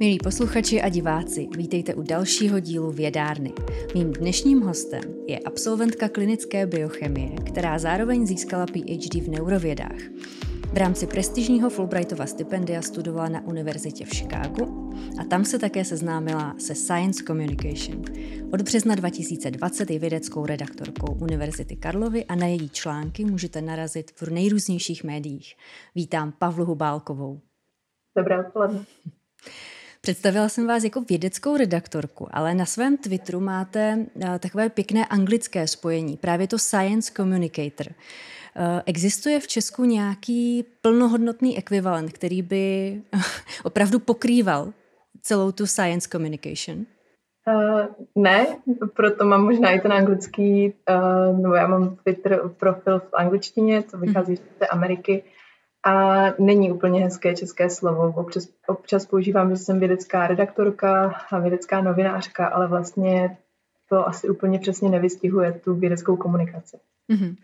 [0.00, 3.52] Milí posluchači a diváci, vítejte u dalšího dílu Vědárny.
[3.94, 10.00] Mým dnešním hostem je absolventka klinické biochemie, která zároveň získala PhD v neurovědách.
[10.72, 14.90] V rámci prestižního Fulbrightova stipendia studovala na univerzitě v Chicagu
[15.20, 18.02] a tam se také seznámila se Science Communication.
[18.52, 24.28] Od března 2020 je vědeckou redaktorkou Univerzity Karlovy a na její články můžete narazit v
[24.28, 25.54] nejrůznějších médiích.
[25.94, 27.40] Vítám Pavlu Hubálkovou.
[28.16, 28.84] Dobré odpoledne.
[30.06, 35.66] Představila jsem vás jako vědeckou redaktorku, ale na svém Twitteru máte eh, takové pěkné anglické
[35.66, 37.86] spojení, právě to Science Communicator.
[37.86, 42.96] Eh, existuje v Česku nějaký plnohodnotný ekvivalent, který by
[43.64, 44.72] opravdu pokrýval
[45.22, 46.86] celou tu science communication?
[47.48, 48.46] Uh, ne,
[48.96, 53.98] proto mám možná i ten anglický, uh, no já mám Twitter profil v angličtině, co
[53.98, 54.36] vychází mm.
[54.36, 55.24] z té Ameriky
[55.86, 58.14] a není úplně hezké české slovo.
[58.16, 63.36] Občas, občas používám, že jsem vědecká redaktorka a vědecká novinářka, ale vlastně
[63.88, 66.76] to asi úplně přesně nevystihuje tu vědeckou komunikaci.
[67.12, 67.36] Mm-hmm.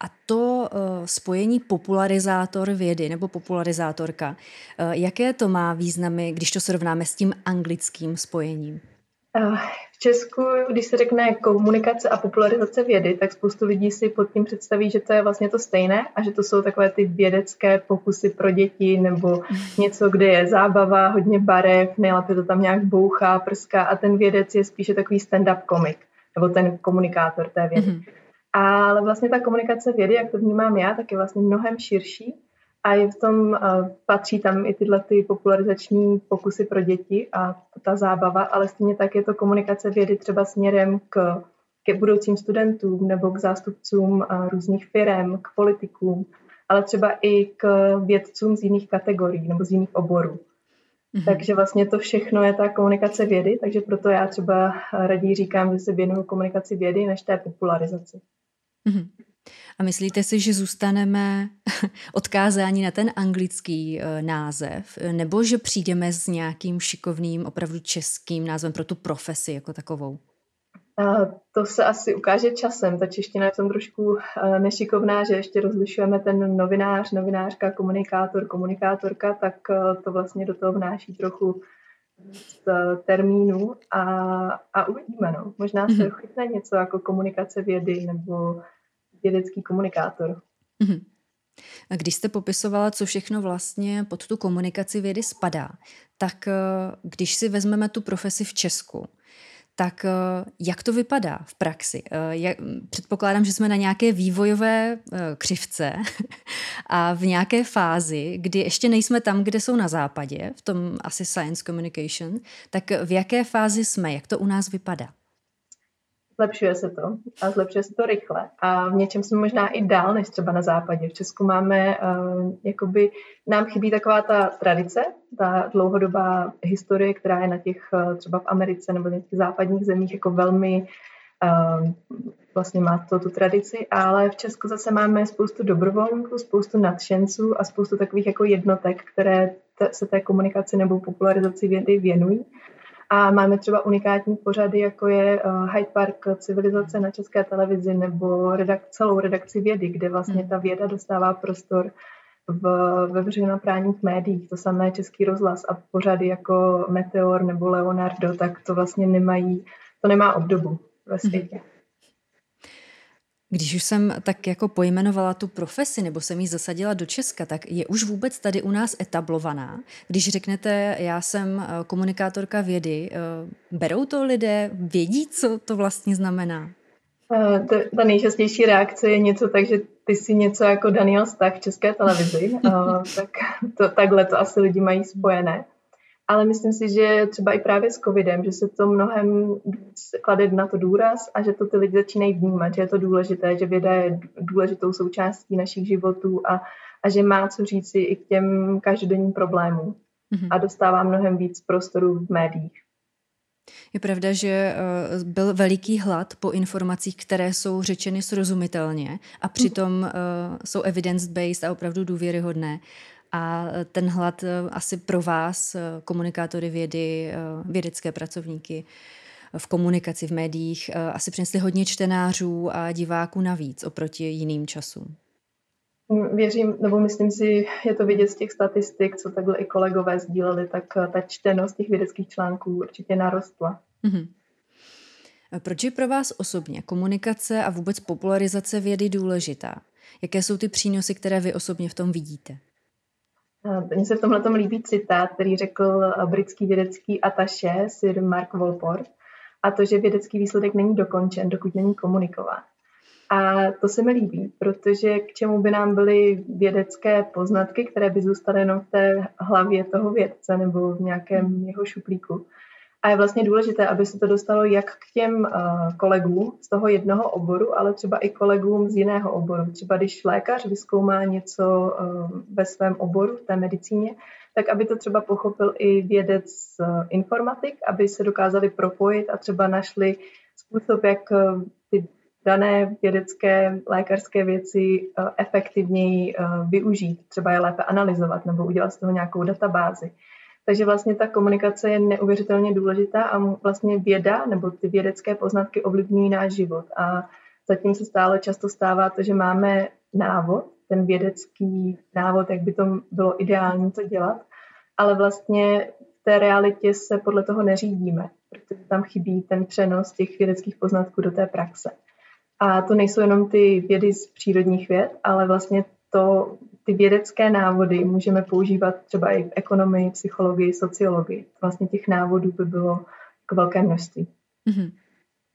[0.00, 6.60] A to uh, spojení popularizátor vědy nebo popularizátorka, uh, jaké to má významy, když to
[6.60, 8.80] srovnáme s tím anglickým spojením?
[9.36, 9.58] Uh,
[9.92, 14.44] v Česku, když se řekne komunikace a popularizace vědy, tak spoustu lidí si pod tím
[14.44, 18.30] představí, že to je vlastně to stejné a že to jsou takové ty vědecké pokusy
[18.30, 19.42] pro děti nebo
[19.78, 24.54] něco, kde je zábava, hodně barev, nejlépe to tam nějak bouchá, prská a ten vědec
[24.54, 25.98] je spíše takový stand-up komik
[26.36, 27.90] nebo ten komunikátor té vědy.
[27.90, 28.04] Mm-hmm.
[28.52, 32.47] Ale vlastně ta komunikace vědy, jak to vnímám já, tak je vlastně mnohem širší
[32.88, 33.56] a je v tom, uh,
[34.06, 39.14] patří tam i tyhle ty popularizační pokusy pro děti a ta zábava, ale stejně tak
[39.14, 41.44] je to komunikace vědy třeba směrem k,
[41.84, 46.26] ke budoucím studentům nebo k zástupcům uh, různých firm, k politikům,
[46.68, 50.38] ale třeba i k vědcům z jiných kategorií nebo z jiných oborů.
[51.14, 51.24] Mm-hmm.
[51.24, 55.78] Takže vlastně to všechno je ta komunikace vědy, takže proto já třeba raději říkám, že
[55.78, 58.20] se věnuju komunikaci vědy než té popularizaci.
[58.88, 59.06] Mm-hmm.
[59.78, 61.48] A myslíte si, že zůstaneme
[62.12, 68.72] odkázáni na ten anglický uh, název, nebo že přijdeme s nějakým šikovným, opravdu českým názvem
[68.72, 70.18] pro tu profesi jako takovou?
[71.54, 72.98] To se asi ukáže časem.
[72.98, 74.18] Ta čeština je tam trošku uh,
[74.58, 80.72] nešikovná, že ještě rozlišujeme ten novinář, novinářka, komunikátor, komunikátorka, tak uh, to vlastně do toho
[80.72, 81.60] vnáší trochu
[82.32, 82.64] z
[83.04, 84.02] termínu a,
[84.74, 85.32] a uvidíme.
[85.32, 85.52] No.
[85.58, 86.10] Možná se mm-hmm.
[86.10, 88.62] chytne něco jako komunikace vědy nebo
[89.22, 90.42] vědecký komunikátor.
[90.84, 91.00] Mm-hmm.
[91.90, 95.70] A když jste popisovala, co všechno vlastně pod tu komunikaci vědy spadá,
[96.18, 96.52] tak eh,
[97.02, 99.06] když si vezmeme tu profesi v Česku,
[99.74, 100.10] tak eh,
[100.60, 102.02] jak to vypadá v praxi?
[102.12, 102.56] Eh,
[102.90, 104.98] předpokládám, že jsme na nějaké vývojové
[105.38, 105.92] křivce
[106.86, 111.24] a v nějaké fázi, kdy ještě nejsme tam, kde jsou na západě, v tom asi
[111.24, 112.40] science communication,
[112.70, 114.12] tak v jaké fázi jsme?
[114.12, 115.08] Jak to u nás vypadá?
[116.38, 117.02] Zlepšuje se to
[117.42, 118.50] a zlepšuje se to rychle.
[118.58, 121.08] A v něčem jsme možná i dál než třeba na západě.
[121.08, 123.10] V Česku máme, uh, jakoby,
[123.46, 125.00] nám chybí taková ta tradice,
[125.38, 129.86] ta dlouhodobá historie, která je na těch uh, třeba v Americe nebo v těch západních
[129.86, 130.86] zemích jako velmi
[131.42, 131.90] uh,
[132.54, 137.64] vlastně má to tu tradici, ale v Česku zase máme spoustu dobrovolníků, spoustu nadšenců a
[137.64, 142.44] spoustu takových jako jednotek, které te, se té komunikaci nebo popularizaci vědy věnují.
[143.10, 148.50] A máme třeba unikátní pořady, jako je uh, Hyde Park civilizace na české televizi nebo
[148.50, 150.48] redak- celou redakci vědy, kde vlastně hmm.
[150.48, 151.90] ta věda dostává prostor
[152.48, 152.62] v,
[153.10, 154.48] ve veřejnoprávních médiích.
[154.48, 159.64] To samé Český rozhlas a pořady jako Meteor nebo Leonardo, tak to vlastně nemají,
[160.02, 161.56] to nemá obdobu ve světě.
[161.56, 161.77] Hmm.
[163.50, 167.70] Když už jsem tak jako pojmenovala tu profesi nebo jsem ji zasadila do Česka, tak
[167.70, 169.80] je už vůbec tady u nás etablovaná.
[170.08, 173.18] Když řeknete, já jsem eh, komunikátorka vědy, eh,
[173.72, 176.70] berou to lidé, vědí, co to vlastně znamená?
[177.34, 181.60] Eh, ta nejčastější reakce je něco tak, že ty jsi něco jako Daniel Stach v
[181.60, 182.52] české televizi,
[183.16, 183.30] tak
[183.78, 185.64] to, takhle to asi lidi mají spojené
[186.28, 189.54] ale myslím si, že třeba i právě s covidem, že se to mnohem
[190.22, 193.58] klade na to důraz a že to ty lidi začínají vnímat, že je to důležité,
[193.58, 196.62] že věda je důležitou součástí našich životů a,
[197.02, 199.94] a že má co říci i k těm každodenním problémům
[200.34, 200.48] mm-hmm.
[200.50, 202.72] a dostává mnohem víc prostoru v médiích.
[203.92, 210.00] Je pravda, že uh, byl veliký hlad po informacích, které jsou řečeny srozumitelně a přitom
[210.00, 210.08] uh,
[210.64, 212.80] jsou evidence-based a opravdu důvěryhodné.
[213.32, 218.84] A ten hlad eh, asi pro vás, eh, komunikátory vědy, eh, vědecké pracovníky
[219.58, 225.14] v komunikaci v médiích, asi přinesli hodně čtenářů a diváků navíc oproti jiným časům.
[226.34, 230.68] Věřím, nebo myslím si, je to vidět z těch statistik, co takhle i kolegové sdíleli,
[230.68, 233.80] tak ta čtenost těch vědeckých článků určitě narostla.
[234.04, 234.28] Mm-hmm.
[235.62, 239.82] Proč je pro vás osobně komunikace a vůbec popularizace vědy důležitá?
[240.22, 242.58] Jaké jsou ty přínosy, které vy osobně v tom vidíte?
[243.94, 249.10] Mně se v tomhle tom líbí citát, který řekl britský vědecký ataše Sir Mark Wolport,
[249.62, 252.62] a to, že vědecký výsledek není dokončen, dokud není komunikován.
[253.30, 258.22] A to se mi líbí, protože k čemu by nám byly vědecké poznatky, které by
[258.22, 262.46] zůstaly jenom v té hlavě toho vědce nebo v nějakém jeho šuplíku.
[263.02, 266.88] A je vlastně důležité, aby se to dostalo jak k těm uh, kolegům z toho
[266.88, 269.72] jednoho oboru, ale třeba i kolegům z jiného oboru.
[269.72, 274.14] Třeba když lékař vyskoumá něco uh, ve svém oboru, v té medicíně,
[274.54, 279.68] tak aby to třeba pochopil i vědec uh, informatik, aby se dokázali propojit a třeba
[279.68, 280.16] našli
[280.56, 281.20] způsob, jak
[281.90, 282.08] ty
[282.44, 286.34] dané vědecké lékařské věci efektivněji
[286.68, 290.12] využít, třeba je lépe analyzovat nebo udělat z toho nějakou databázi.
[290.68, 296.28] Takže vlastně ta komunikace je neuvěřitelně důležitá a vlastně věda nebo ty vědecké poznatky ovlivňují
[296.30, 296.84] náš život.
[296.96, 297.28] A
[297.68, 302.84] zatím se stále často stává to, že máme návod, ten vědecký návod, jak by to
[303.10, 304.40] bylo ideální to dělat,
[304.96, 310.38] ale vlastně v té realitě se podle toho neřídíme, protože tam chybí ten přenos těch
[310.38, 311.90] vědeckých poznatků do té praxe.
[312.60, 316.56] A to nejsou jenom ty vědy z přírodních věd, ale vlastně to,
[316.88, 321.46] ty vědecké návody můžeme používat třeba i v ekonomii, psychologii, sociologii.
[321.60, 323.04] Vlastně těch návodů by bylo
[323.46, 324.28] k velké množství.
[324.70, 324.92] Mm-hmm.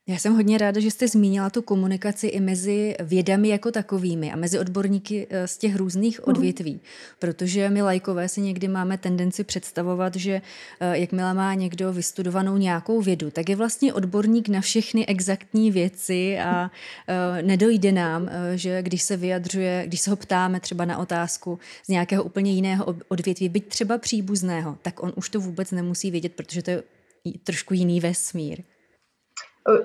[0.07, 4.35] Já jsem hodně ráda, že jste zmínila tu komunikaci i mezi vědami jako takovými a
[4.35, 6.29] mezi odborníky eh, z těch různých mhm.
[6.29, 6.81] odvětví,
[7.19, 10.41] protože my lajkové si někdy máme tendenci představovat, že
[10.79, 16.39] eh, jakmile má někdo vystudovanou nějakou vědu, tak je vlastně odborník na všechny exaktní věci
[16.39, 16.71] a
[17.07, 21.87] eh, nedojde nám, že když se vyjadřuje, když se ho ptáme třeba na otázku z
[21.87, 26.61] nějakého úplně jiného odvětví, byť třeba příbuzného, tak on už to vůbec nemusí vědět, protože
[26.61, 26.83] to je
[27.43, 28.63] trošku jiný vesmír.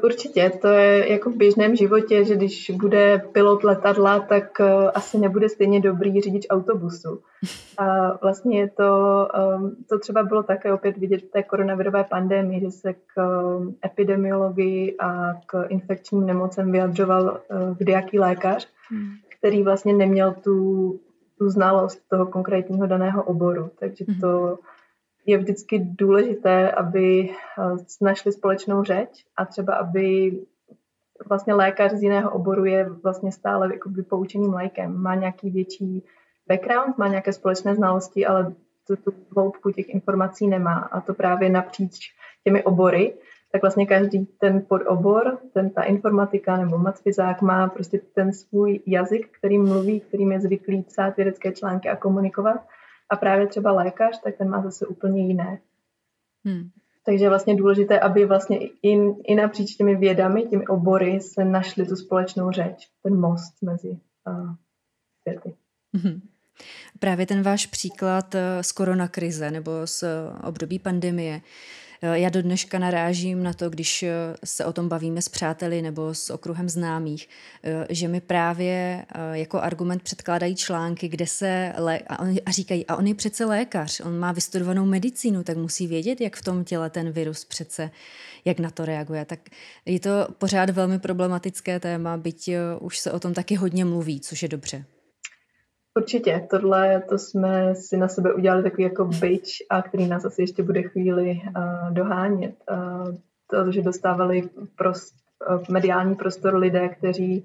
[0.03, 5.19] Určitě, to je jako v běžném životě, že když bude pilot letadla, tak uh, asi
[5.19, 7.21] nebude stejně dobrý řidič autobusu.
[7.79, 9.29] A vlastně je to,
[9.59, 13.77] um, to třeba bylo také opět vidět v té koronavirové pandemii, že se k um,
[13.85, 19.09] epidemiologii a k infekčním nemocem vyjadřoval uh, kdejaký lékař, hmm.
[19.39, 21.01] který vlastně neměl tu,
[21.39, 23.71] tu znalost toho konkrétního daného oboru.
[23.79, 24.21] Takže hmm.
[24.21, 24.59] to
[25.29, 30.33] je vždycky důležité, aby eh, našli společnou řeč a třeba aby
[31.29, 35.03] vlastně lékař z jiného oboru je vlastně stále jakoby poučeným lékem.
[35.03, 36.05] Má nějaký větší
[36.49, 38.55] background, má nějaké společné znalosti, ale
[38.87, 40.75] tu, tu hloubku těch informací nemá.
[40.75, 42.15] A to právě napříč
[42.45, 43.15] těmi obory,
[43.53, 49.29] tak vlastně každý ten podobor, ten ta informatika nebo matfizák má prostě ten svůj jazyk,
[49.39, 52.61] který mluví, kterým je zvyklý psát vědecké články a komunikovat.
[53.11, 55.61] A právě třeba lékař, tak ten má zase úplně jiné.
[56.45, 56.71] Hmm.
[57.05, 61.87] Takže je vlastně důležité, aby vlastně i, i napříč těmi vědami, těmi obory se našli
[61.87, 63.91] tu společnou řeč, ten most mezi
[64.27, 64.51] uh,
[65.23, 65.55] světy.
[65.95, 66.21] Hmm.
[66.99, 70.05] Právě ten váš příklad eh, z koronakrize nebo z
[70.45, 71.43] období pandemie Eh,
[72.03, 74.13] já do dneška narážím na to, když eh,
[74.45, 77.29] se o tom bavíme s přáteli nebo s okruhem známých,
[77.63, 81.99] eh, že mi právě jako argument předkládají články, kde se lé...
[81.99, 85.87] a, on, a říkají, a on je přece lékař, on má vystudovanou medicínu, tak musí
[85.87, 87.91] vědět, jak v tom těle ten virus přece,
[88.45, 89.25] jak na to reaguje.
[89.25, 89.41] Tak
[89.87, 94.43] je to pořád velmi problematické téma, byť už se o tom taky hodně mluví, což
[94.43, 94.85] je dobře.
[95.99, 100.43] Určitě, tohle to jsme si na sebe udělali takový jako byč, a který nás asi
[100.43, 102.55] ještě bude chvíli uh, dohánět.
[102.71, 103.15] Uh,
[103.51, 105.15] to, že dostávali prost,
[105.51, 107.45] uh, mediální prostor lidé, kteří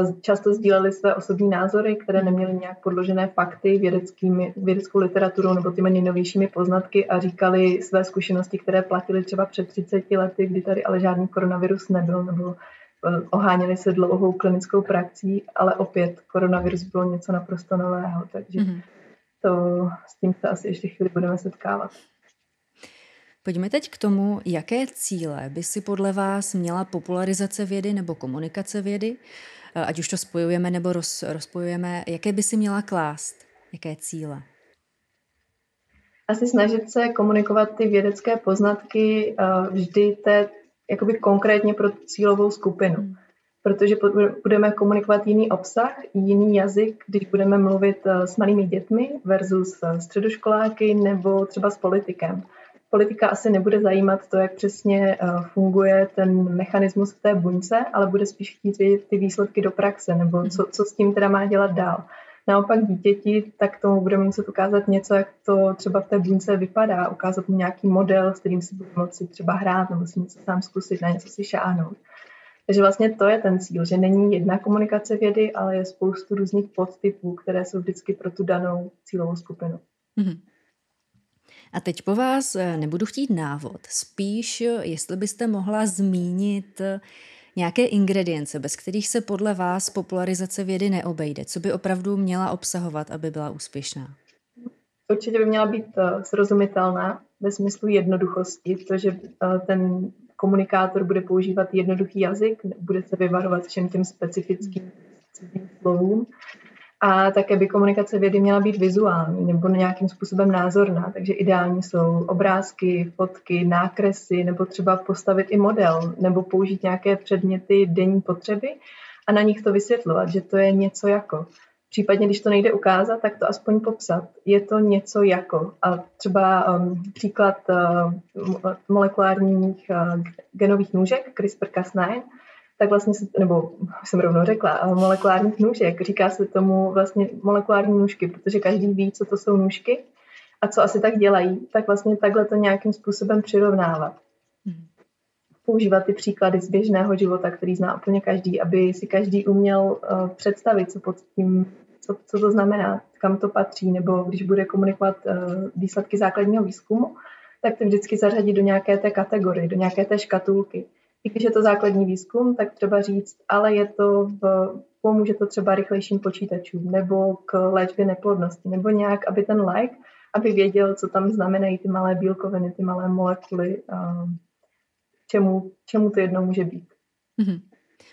[0.00, 5.72] uh, často sdíleli své osobní názory, které neměly nějak podložené fakty vědeckými, vědeckou literaturou nebo
[5.72, 10.84] těmi nejnovějšími poznatky a říkali své zkušenosti, které platily třeba před 30 lety, kdy tady
[10.84, 12.54] ale žádný koronavirus nebyl nebo
[13.30, 18.82] oháněli se dlouhou klinickou praxí, ale opět koronavirus bylo něco naprosto nového, takže mm-hmm.
[19.42, 19.50] to,
[20.06, 21.90] s tím se asi ještě chvíli budeme setkávat.
[23.42, 28.82] Pojďme teď k tomu, jaké cíle by si podle vás měla popularizace vědy nebo komunikace
[28.82, 29.16] vědy,
[29.74, 33.36] eh, ať už to spojujeme nebo roz, rozpojujeme, jaké by si měla klást,
[33.72, 34.42] jaké cíle?
[36.28, 40.48] Asi snažit se komunikovat ty vědecké poznatky eh, vždy té
[40.92, 42.94] jakoby konkrétně pro cílovou skupinu.
[42.94, 43.14] Hmm.
[43.62, 43.96] Protože
[44.42, 50.00] budeme komunikovat jiný obsah, jiný jazyk, když budeme mluvit eh, s malými dětmi versus eh,
[50.00, 52.42] středoškoláky nebo třeba s politikem.
[52.90, 58.06] Politika asi nebude zajímat to, jak přesně eh, funguje ten mechanismus v té buňce, ale
[58.06, 60.50] bude spíš chtít vědět ty výsledky do praxe nebo hmm.
[60.50, 62.04] co, co s tím teda má dělat dál.
[62.48, 67.08] Naopak dítěti, tak tomu budeme muset ukázat něco, jak to třeba v té buňce vypadá,
[67.08, 70.62] ukázat mu nějaký model, s kterým si bude moci třeba hrát nebo si něco sám
[70.62, 71.96] zkusit, na něco si šáhnout.
[72.66, 76.70] Takže vlastně to je ten cíl, že není jedna komunikace vědy, ale je spoustu různých
[76.70, 79.80] podtypů, které jsou vždycky pro tu danou cílovou skupinu.
[80.18, 80.38] Mm-hmm.
[81.72, 86.80] A teď po vás eh, nebudu chtít návod, spíš eh, jestli byste mohla zmínit
[87.56, 93.10] nějaké ingredience, bez kterých se podle vás popularizace vědy neobejde, co by opravdu měla obsahovat,
[93.10, 94.14] aby byla úspěšná?
[95.10, 95.84] Určitě by měla být
[96.22, 99.20] srozumitelná ve smyslu jednoduchosti, to, že
[99.66, 104.92] ten komunikátor bude používat jednoduchý jazyk, bude se vyvarovat všem těm specifickým
[105.80, 106.26] slovům
[107.04, 112.24] a také by komunikace vědy měla být vizuální nebo nějakým způsobem názorná, takže ideální jsou
[112.28, 118.68] obrázky, fotky, nákresy nebo třeba postavit i model nebo použít nějaké předměty denní potřeby
[119.26, 121.46] a na nich to vysvětlovat, že to je něco jako.
[121.90, 124.28] Případně, když to nejde ukázat, tak to aspoň popsat.
[124.44, 125.74] Je to něco jako.
[125.82, 132.22] A třeba um, příklad uh, molekulárních uh, genových nůžek, CRISPR-Cas9,
[132.82, 133.72] tak vlastně, se, nebo
[134.04, 136.00] jsem rovnou řekla, molekulárních nůžek.
[136.00, 139.98] Říká se tomu vlastně molekulární nůžky, protože každý ví, co to jsou nůžky
[140.60, 144.16] a co asi tak dělají, tak vlastně takhle to nějakým způsobem přirovnávat.
[144.66, 144.86] Hmm.
[145.66, 150.28] Používat ty příklady z běžného života, který zná úplně každý, aby si každý uměl uh,
[150.28, 155.16] představit, co pod tím, co, co to znamená, kam to patří, nebo když bude komunikovat
[155.26, 155.34] uh,
[155.76, 157.16] výsledky základního výzkumu,
[157.62, 160.84] tak to vždycky zařadit do nějaké té kategorie, do nějaké té škatulky
[161.24, 165.46] i když je to základní výzkum, tak třeba říct, ale je to v, pomůže to
[165.46, 169.96] třeba rychlejším počítačům nebo k léčbě neplodnosti, nebo nějak, aby ten like,
[170.34, 173.82] aby věděl, co tam znamenají ty malé bílkoviny, ty malé molekuly,
[175.26, 176.88] čemu, čemu to jednou může být.
[177.42, 177.60] Mm-hmm.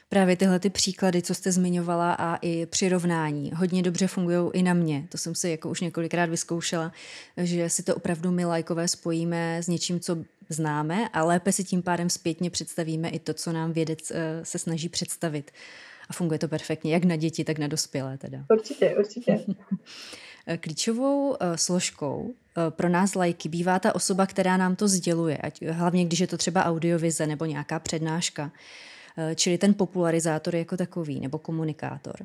[0.09, 4.73] Právě tyhle ty příklady, co jste zmiňovala a i přirovnání, hodně dobře fungují i na
[4.73, 5.07] mě.
[5.09, 6.91] To jsem si jako už několikrát vyzkoušela,
[7.37, 10.17] že si to opravdu my lajkové spojíme s něčím, co
[10.49, 14.59] známe a lépe si tím pádem zpětně představíme i to, co nám vědec eh, se
[14.59, 15.51] snaží představit.
[16.09, 18.45] A funguje to perfektně, jak na děti, tak na dospělé teda.
[18.49, 19.39] Určitě, určitě.
[20.59, 22.33] Klíčovou uh, složkou uh,
[22.69, 26.37] pro nás lajky bývá ta osoba, která nám to sděluje, ať, hlavně když je to
[26.37, 28.51] třeba audiovize nebo nějaká přednáška.
[29.21, 32.15] Eh, čili ten popularizátor jako takový nebo komunikátor.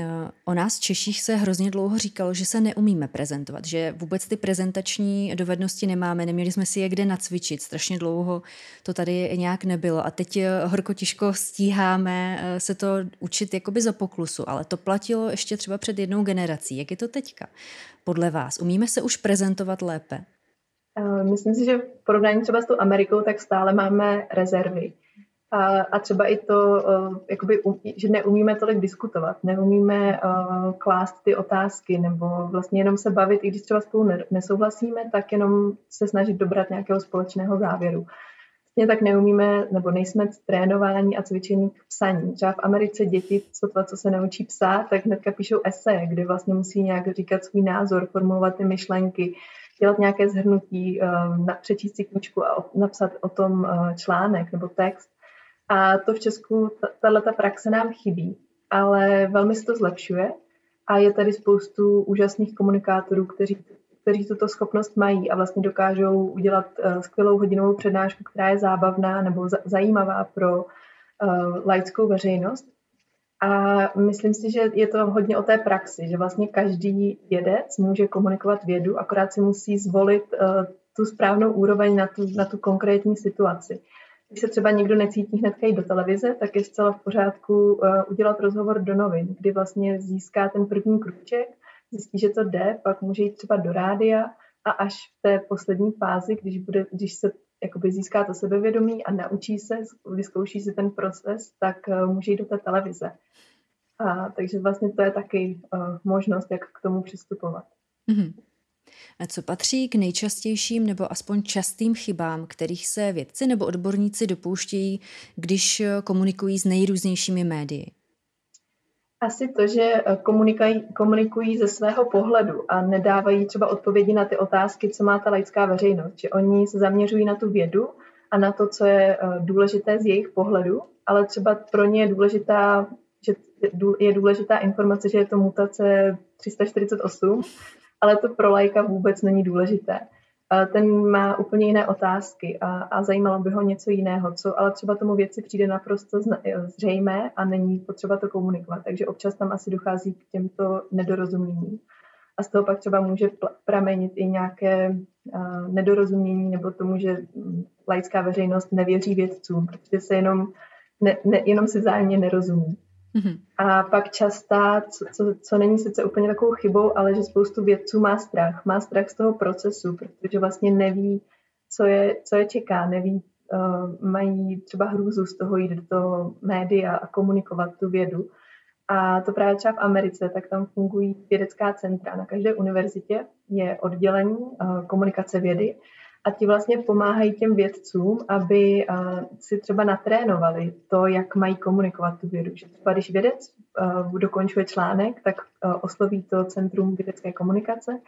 [0.00, 0.04] Eh,
[0.44, 5.36] o nás Češích se hrozně dlouho říkalo, že se neumíme prezentovat, že vůbec ty prezentační
[5.36, 8.42] dovednosti nemáme, neměli jsme si je kde nacvičit, strašně dlouho
[8.82, 12.86] to tady nějak nebylo a teď eh, horko těžko stíháme se to
[13.18, 16.76] učit jakoby za poklusu, ale to platilo ještě třeba před jednou generací.
[16.76, 17.46] Jak je to teďka?
[18.04, 20.24] Podle vás, umíme se už prezentovat lépe?
[21.22, 24.92] Myslím si, že v porovnání třeba s tou Amerikou, tak stále máme rezervy.
[25.50, 27.62] A, a třeba i to, uh, jakoby,
[27.96, 33.48] že neumíme tolik diskutovat, neumíme uh, klást ty otázky nebo vlastně jenom se bavit, i
[33.48, 38.06] když třeba spolu nesouhlasíme, tak jenom se snažit dobrat nějakého společného závěru.
[38.72, 42.32] Stejně tak neumíme, nebo nejsme trénováni a cvičení k psaní.
[42.32, 46.26] Třeba v Americe děti, co to, co se naučí psát, tak hnedka píšou eseje, kde
[46.26, 49.34] vlastně musí nějak říkat svůj názor, formulovat ty myšlenky,
[49.80, 55.10] dělat nějaké zhrnutí, um, přečíst si knížku a napsat o tom článek nebo text.
[55.68, 56.70] A to v Česku,
[57.00, 58.36] tato praxe nám chybí,
[58.70, 60.32] ale velmi se to zlepšuje
[60.86, 63.64] a je tady spoustu úžasných komunikátorů, kteří,
[64.02, 69.22] kteří tuto schopnost mají a vlastně dokážou udělat uh, skvělou hodinovou přednášku, která je zábavná
[69.22, 72.66] nebo za, zajímavá pro uh, laickou veřejnost.
[73.40, 73.52] A
[73.98, 78.64] myslím si, že je to hodně o té praxi, že vlastně každý vědec může komunikovat
[78.64, 80.64] vědu, akorát si musí zvolit uh,
[80.96, 83.80] tu správnou úroveň na tu, na tu konkrétní situaci.
[84.28, 88.02] Když se třeba někdo necítí hnedka jít do televize, tak je zcela v pořádku uh,
[88.10, 91.48] udělat rozhovor do novin, kdy vlastně získá ten první kruček,
[91.90, 94.24] zjistí, že to jde, pak může jít třeba do rádia
[94.64, 97.32] a až v té poslední fázi, když, bude, když se
[97.62, 99.76] jakoby získá to sebevědomí a naučí se,
[100.14, 103.12] vyzkouší si ten proces, tak uh, může jít do té televize.
[103.98, 107.64] A, takže vlastně to je taky uh, možnost, jak k tomu přistupovat.
[108.10, 108.32] Mm-hmm.
[109.28, 115.00] Co patří k nejčastějším nebo aspoň častým chybám, kterých se vědci nebo odborníci dopouštějí,
[115.36, 117.86] když komunikují s nejrůznějšími médii?
[119.20, 124.88] Asi to, že komunikují, komunikují ze svého pohledu a nedávají třeba odpovědi na ty otázky,
[124.88, 126.18] co má ta laická veřejnost.
[126.18, 127.88] Že oni se zaměřují na tu vědu
[128.30, 132.08] a na to, co je eh, důležité z jejich pohledu, ale třeba pro ně je
[132.08, 132.86] důležitá,
[133.26, 133.34] že
[134.00, 137.42] je důležitá informace, že je to mutace 348
[138.00, 140.00] ale to pro lajka vůbec není důležité.
[140.72, 144.94] ten má úplně jiné otázky a, a zajímalo by ho něco jiného, co ale třeba
[144.94, 146.20] tomu věci přijde naprosto
[146.66, 148.84] zřejmé a není potřeba to komunikovat.
[148.84, 151.78] Takže občas tam asi dochází k těmto nedorozuměním.
[152.38, 153.30] A z toho pak třeba může
[153.64, 154.96] pramenit i nějaké
[155.34, 157.16] uh, nedorozumění nebo tomu, že
[157.88, 160.46] laická veřejnost nevěří vědcům, protože se jenom,
[161.00, 162.78] ne, ne, jenom si zájemně nerozumí.
[163.16, 163.38] Mm-hmm.
[163.58, 168.00] A pak častá, co, co, co není sice úplně takovou chybou, ale že spoustu vědců
[168.00, 168.64] má strach.
[168.64, 171.22] Má strach z toho procesu, protože vlastně neví,
[171.70, 173.22] co je, co je čeká, neví,
[173.52, 178.28] uh, mají třeba hrůzu z toho jít do toho média a komunikovat tu vědu.
[178.88, 182.16] A to právě třeba v Americe, tak tam fungují vědecká centra.
[182.16, 185.76] Na každé univerzitě je oddělení uh, komunikace vědy
[186.28, 188.86] a ti vlastně pomáhají těm vědcům, aby
[189.38, 192.50] si třeba natrénovali to, jak mají komunikovat tu vědu.
[192.54, 193.54] Že třeba když vědec
[194.18, 195.36] dokončuje článek, tak
[195.80, 198.00] osloví to Centrum vědecké komunikace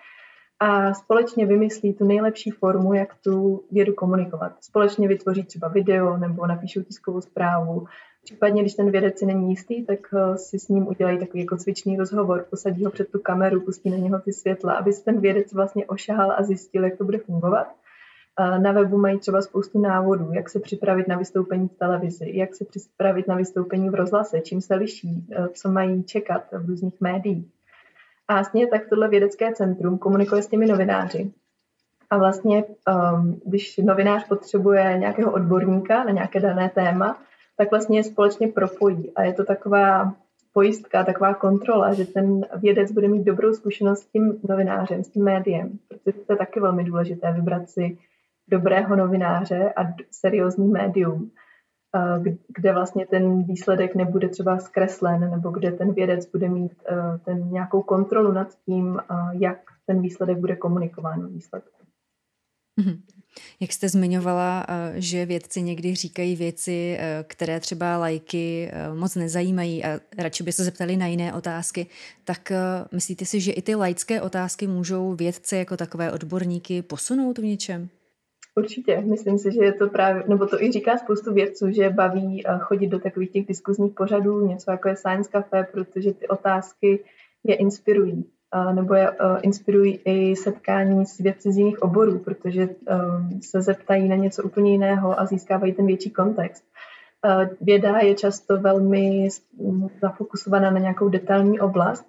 [0.61, 4.53] a společně vymyslí tu nejlepší formu, jak tu vědu komunikovat.
[4.61, 7.87] Společně vytvoří třeba video nebo napíšou tiskovou zprávu.
[8.25, 9.99] Případně, když ten vědec si není jistý, tak
[10.37, 13.97] si s ním udělají takový jako cvičný rozhovor, posadí ho před tu kameru, pustí na
[13.97, 17.67] něho ty světla, aby si ten vědec vlastně ošahal a zjistil, jak to bude fungovat.
[18.59, 22.65] Na webu mají třeba spoustu návodů, jak se připravit na vystoupení v televizi, jak se
[22.65, 27.47] připravit na vystoupení v rozhlase, čím se liší, eh, co mají čekat v různých médiích.
[28.29, 31.33] A vlastně tak tohle vědecké centrum komunikuje s těmi novináři.
[32.11, 37.19] A vlastně, um, když novinář potřebuje nějakého odborníka na nějaké dané téma,
[37.57, 39.13] tak vlastně je společně propojí.
[39.17, 40.15] A je to taková
[40.53, 45.25] pojistka, taková kontrola, že ten vědec bude mít dobrou zkušenost s tím novinářem, s tím
[45.25, 47.99] médiem, protože to je taky velmi důležité vybrat si
[48.51, 51.31] dobrého novináře a seriózní médium,
[52.49, 56.73] kde vlastně ten výsledek nebude třeba zkreslen, nebo kde ten vědec bude mít
[57.25, 59.01] ten nějakou kontrolu nad tím,
[59.33, 61.83] jak ten výsledek bude komunikován výsledku.
[62.81, 63.01] Mm-hmm.
[63.61, 70.43] Jak jste zmiňovala, že vědci někdy říkají věci, které třeba lajky moc nezajímají a radši
[70.43, 71.87] by se zeptali na jiné otázky,
[72.25, 72.53] tak
[72.93, 77.89] myslíte si, že i ty laické otázky můžou vědce jako takové odborníky posunout v něčem?
[78.61, 82.47] Určitě, myslím si, že je to právě, nebo to i říká spoustu vědců, že baví
[82.47, 87.05] eh, chodit do takových těch diskuzních pořadů, něco jako je Science Cafe, protože ty otázky
[87.45, 88.25] je inspirují.
[88.73, 92.97] Nebo je eh, inspirují i setkání s vědci z jiných oborů, protože eh,
[93.43, 96.65] se zeptají na něco úplně jiného a získávají ten větší kontext.
[97.61, 99.29] Věda je často velmi
[100.01, 102.07] zafokusovaná na nějakou detailní oblast,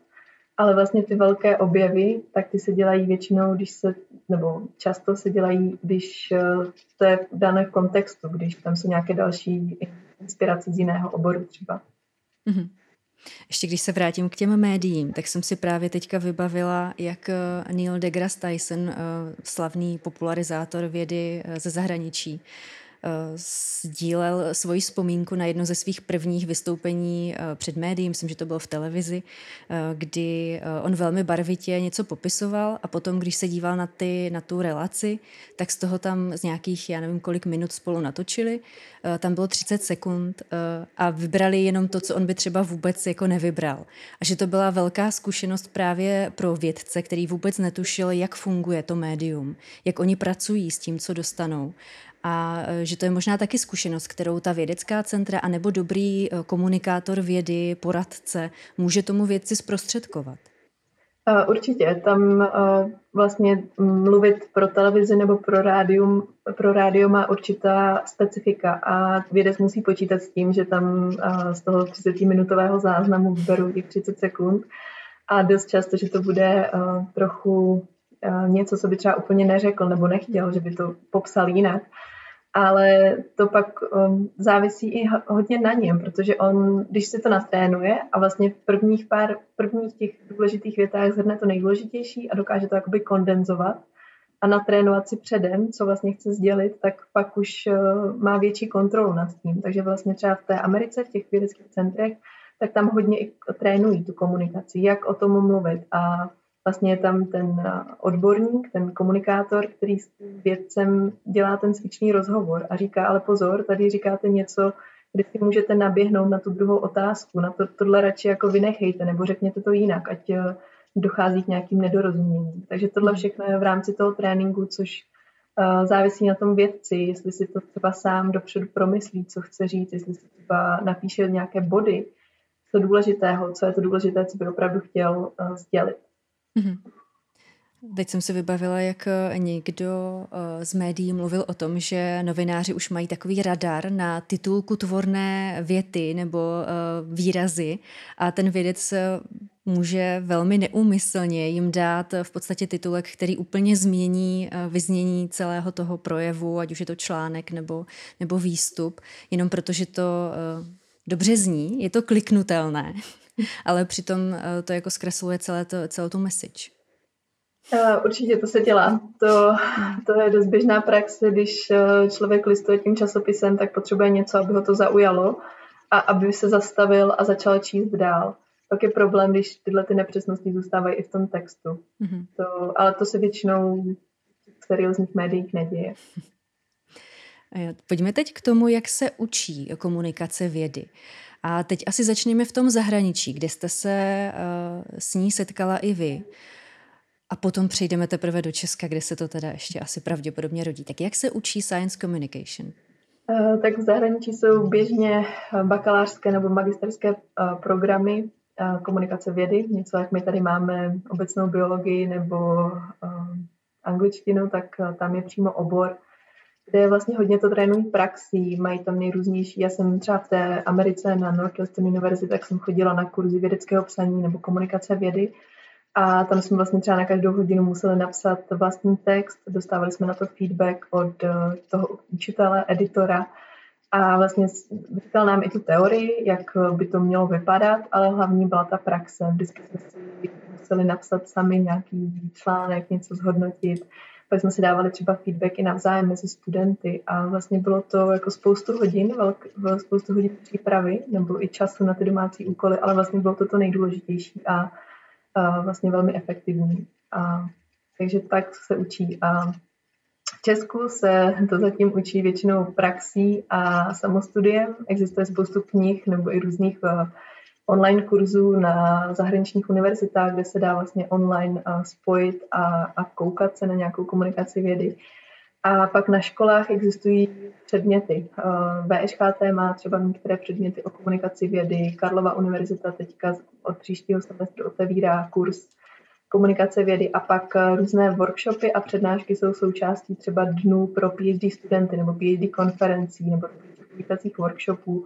[0.57, 3.95] ale vlastně ty velké objevy, tak ty se dělají většinou, když se,
[4.31, 6.41] nebo často se dělají, když eh,
[6.97, 9.77] to je v daném kontextu, když tam jsou nějaké další
[10.21, 11.81] inspirace z jiného oboru třeba.
[12.49, 12.69] Mm-hmm.
[13.47, 17.73] Ještě když se vrátím k těm médiím, tak jsem si právě teďka vybavila, jak eh,
[17.73, 18.95] Neil deGrasse Tyson, eh,
[19.43, 22.41] slavný popularizátor vědy ze zahraničí,
[23.35, 28.45] sdílel svoji vzpomínku na jedno ze svých prvních vystoupení eh, před médií, myslím, že to
[28.45, 29.23] bylo v televizi,
[29.69, 34.41] eh, kdy on velmi barvitě něco popisoval a potom, když se díval na, ty, na
[34.41, 35.19] tu relaci,
[35.55, 38.59] tak z toho tam z nějakých, já nevím, kolik minut spolu natočili.
[39.19, 40.43] Tam bylo 30 sekund
[40.97, 43.85] a vybrali jenom to, co on by třeba vůbec jako nevybral.
[44.21, 48.95] A že to byla velká zkušenost právě pro vědce, který vůbec netušil, jak funguje to
[48.95, 51.73] médium, jak oni pracují s tím, co dostanou
[52.23, 56.33] a e, že to je možná taky zkušenost, kterou ta vědecká centra a nebo dobrý
[56.33, 60.39] e, komunikátor vědy, poradce může tomu vědci zprostředkovat.
[61.47, 62.47] Určitě, tam
[63.13, 69.81] vlastně mluvit pro televizi nebo pro rádium, pro rádio má určitá specifika a vědec musí
[69.81, 71.11] počítat s tím, že tam
[71.51, 74.65] z toho 30-minutového záznamu vyberou těch 30 sekund.
[75.27, 76.71] A dost často, že to bude
[77.13, 77.87] trochu
[78.47, 81.83] něco, co by třeba úplně neřekl nebo nechtěl, že by to popsal jinak
[82.53, 87.99] ale to pak um, závisí i hodně na něm, protože on, když si to natrénuje
[88.11, 92.75] a vlastně v prvních pár, prvních těch důležitých větách zhrne to nejdůležitější a dokáže to
[92.75, 93.83] jakoby kondenzovat
[94.41, 99.13] a natrénovat si předem, co vlastně chce sdělit, tak pak už uh, má větší kontrolu
[99.13, 99.61] nad tím.
[99.61, 102.17] Takže vlastně třeba v té Americe, v těch vědeckých centrech,
[102.59, 106.29] tak tam hodně i trénují tu komunikaci, jak o tom mluvit a
[106.65, 107.63] vlastně je tam ten
[107.99, 110.09] odborník, ten komunikátor, který s
[110.43, 114.73] vědcem dělá ten cvičný rozhovor a říká, ale pozor, tady říkáte něco,
[115.13, 119.25] kde si můžete naběhnout na tu druhou otázku, na to, tohle radši jako vynechejte, nebo
[119.25, 120.55] řekněte to jinak, ať e,
[120.95, 122.65] dochází k nějakým nedorozuměním.
[122.69, 125.03] Takže tohle všechno je v rámci toho tréninku, což
[125.57, 129.93] uh, závisí na tom vědci, jestli si to třeba sám dopředu promyslí, co chce říct,
[129.93, 132.05] jestli si třeba napíše nějaké body,
[132.71, 135.97] co důležitého, co je to důležité, co by opravdu chtěl sdělit.
[136.59, 136.77] Mm-hmm.
[137.95, 139.91] Teď jsem si vybavila, jak eh, někdo
[140.31, 145.59] eh, z médií mluvil o tom, že novináři už mají takový radar na titulku tvorné
[145.63, 146.67] věty nebo eh,
[147.13, 147.79] výrazy
[148.17, 148.93] a ten vědec
[149.65, 156.59] může velmi neúmyslně jim dát v podstatě titulek, který úplně změní vyznění celého toho projevu,
[156.59, 157.85] ať už je to článek nebo,
[158.19, 160.31] nebo výstup, jenom protože to
[161.07, 162.93] dobře zní, je to kliknutelné,
[163.65, 164.19] ale přitom
[164.63, 166.81] to jako zkresluje celé to, celou tu message.
[168.05, 169.01] Určitě to se dělá.
[169.19, 169.55] To,
[170.05, 174.53] to je dost běžná praxe, když eh, člověk listuje tím časopisem, tak potřebuje něco, aby
[174.53, 175.35] ho to zaujalo
[175.91, 178.35] a aby se zastavil a začal číst dál.
[178.69, 181.69] Pak je problém, když tyhle ty nepřesnosti zůstávají i v tom textu.
[181.69, 182.25] Mm-hmm.
[182.37, 183.83] To, ale to se většinou
[184.59, 185.93] v seriózních médiích neděje.
[187.87, 190.85] Pojďme teď k tomu, jak se učí komunikace vědy.
[191.43, 195.93] A teď asi začneme v tom zahraničí, kde jste se uh, s ní setkala i
[195.93, 196.23] vy.
[197.29, 200.83] A potom přejdeme teprve do Česka, kde se to teda ještě asi pravděpodobně rodí.
[200.83, 202.71] Tak jak se učí science communication?
[203.29, 207.15] Eh, tak v zahraničí jsou běžně eh, bakalářské nebo magisterské eh,
[207.63, 208.29] programy
[208.83, 212.71] komunikace vědy, něco jak my tady máme obecnou biologii nebo
[213.83, 214.65] angličtinu, tak
[214.99, 215.97] tam je přímo obor,
[216.69, 219.61] kde je vlastně hodně to trénují praxí, mají tam nejrůznější.
[219.61, 223.83] Já jsem třeba v té Americe na Northwestern University, tak jsem chodila na kurzy vědeckého
[223.83, 225.33] psaní nebo komunikace vědy
[225.95, 230.13] a tam jsme vlastně třeba na každou hodinu museli napsat vlastní text, dostávali jsme na
[230.13, 231.29] to feedback od eh,
[231.71, 233.25] toho učitele, editora
[233.91, 234.47] a vlastně
[235.03, 239.25] říkal nám i tu teorii, jak by to mělo vypadat, ale hlavní byla ta praxe.
[239.33, 243.85] Vždycky jsme si museli napsat sami nějaký článek, něco zhodnotit,
[244.31, 248.77] pak jsme si dávali třeba feedbacky navzájem mezi studenty a vlastně bylo to jako spoustu
[248.77, 253.35] hodin, velk, spoustu hodin přípravy nebo i času na ty domácí úkoly, ale vlastně bylo
[253.35, 254.71] to to nejdůležitější a
[255.61, 256.87] vlastně velmi efektivní.
[257.11, 257.49] A,
[257.97, 259.17] takže tak se učí.
[259.21, 259.51] A
[260.37, 264.75] v Česku se to zatím učí většinou praxí a samostudiem.
[264.87, 267.09] Existuje spoustu knih nebo i různých uh,
[267.71, 273.57] online kurzů na zahraničních univerzitách, kde se dá vlastně online uh, spojit a, a koukat
[273.57, 274.95] se na nějakou komunikaci vědy.
[275.63, 277.29] A pak na školách existují
[277.65, 278.27] předměty.
[278.39, 281.91] Eh, VŠKT má třeba některé předměty o komunikaci vědy.
[281.91, 285.67] Karlova univerzita teďka od příštího semestru otevírá kurz
[286.29, 291.53] komunikace vědy a pak eh, různé workshopy a přednášky jsou součástí třeba dnů pro PhD
[291.53, 293.47] studenty nebo PhD konferencí nebo
[293.89, 295.05] publikacích workshopů.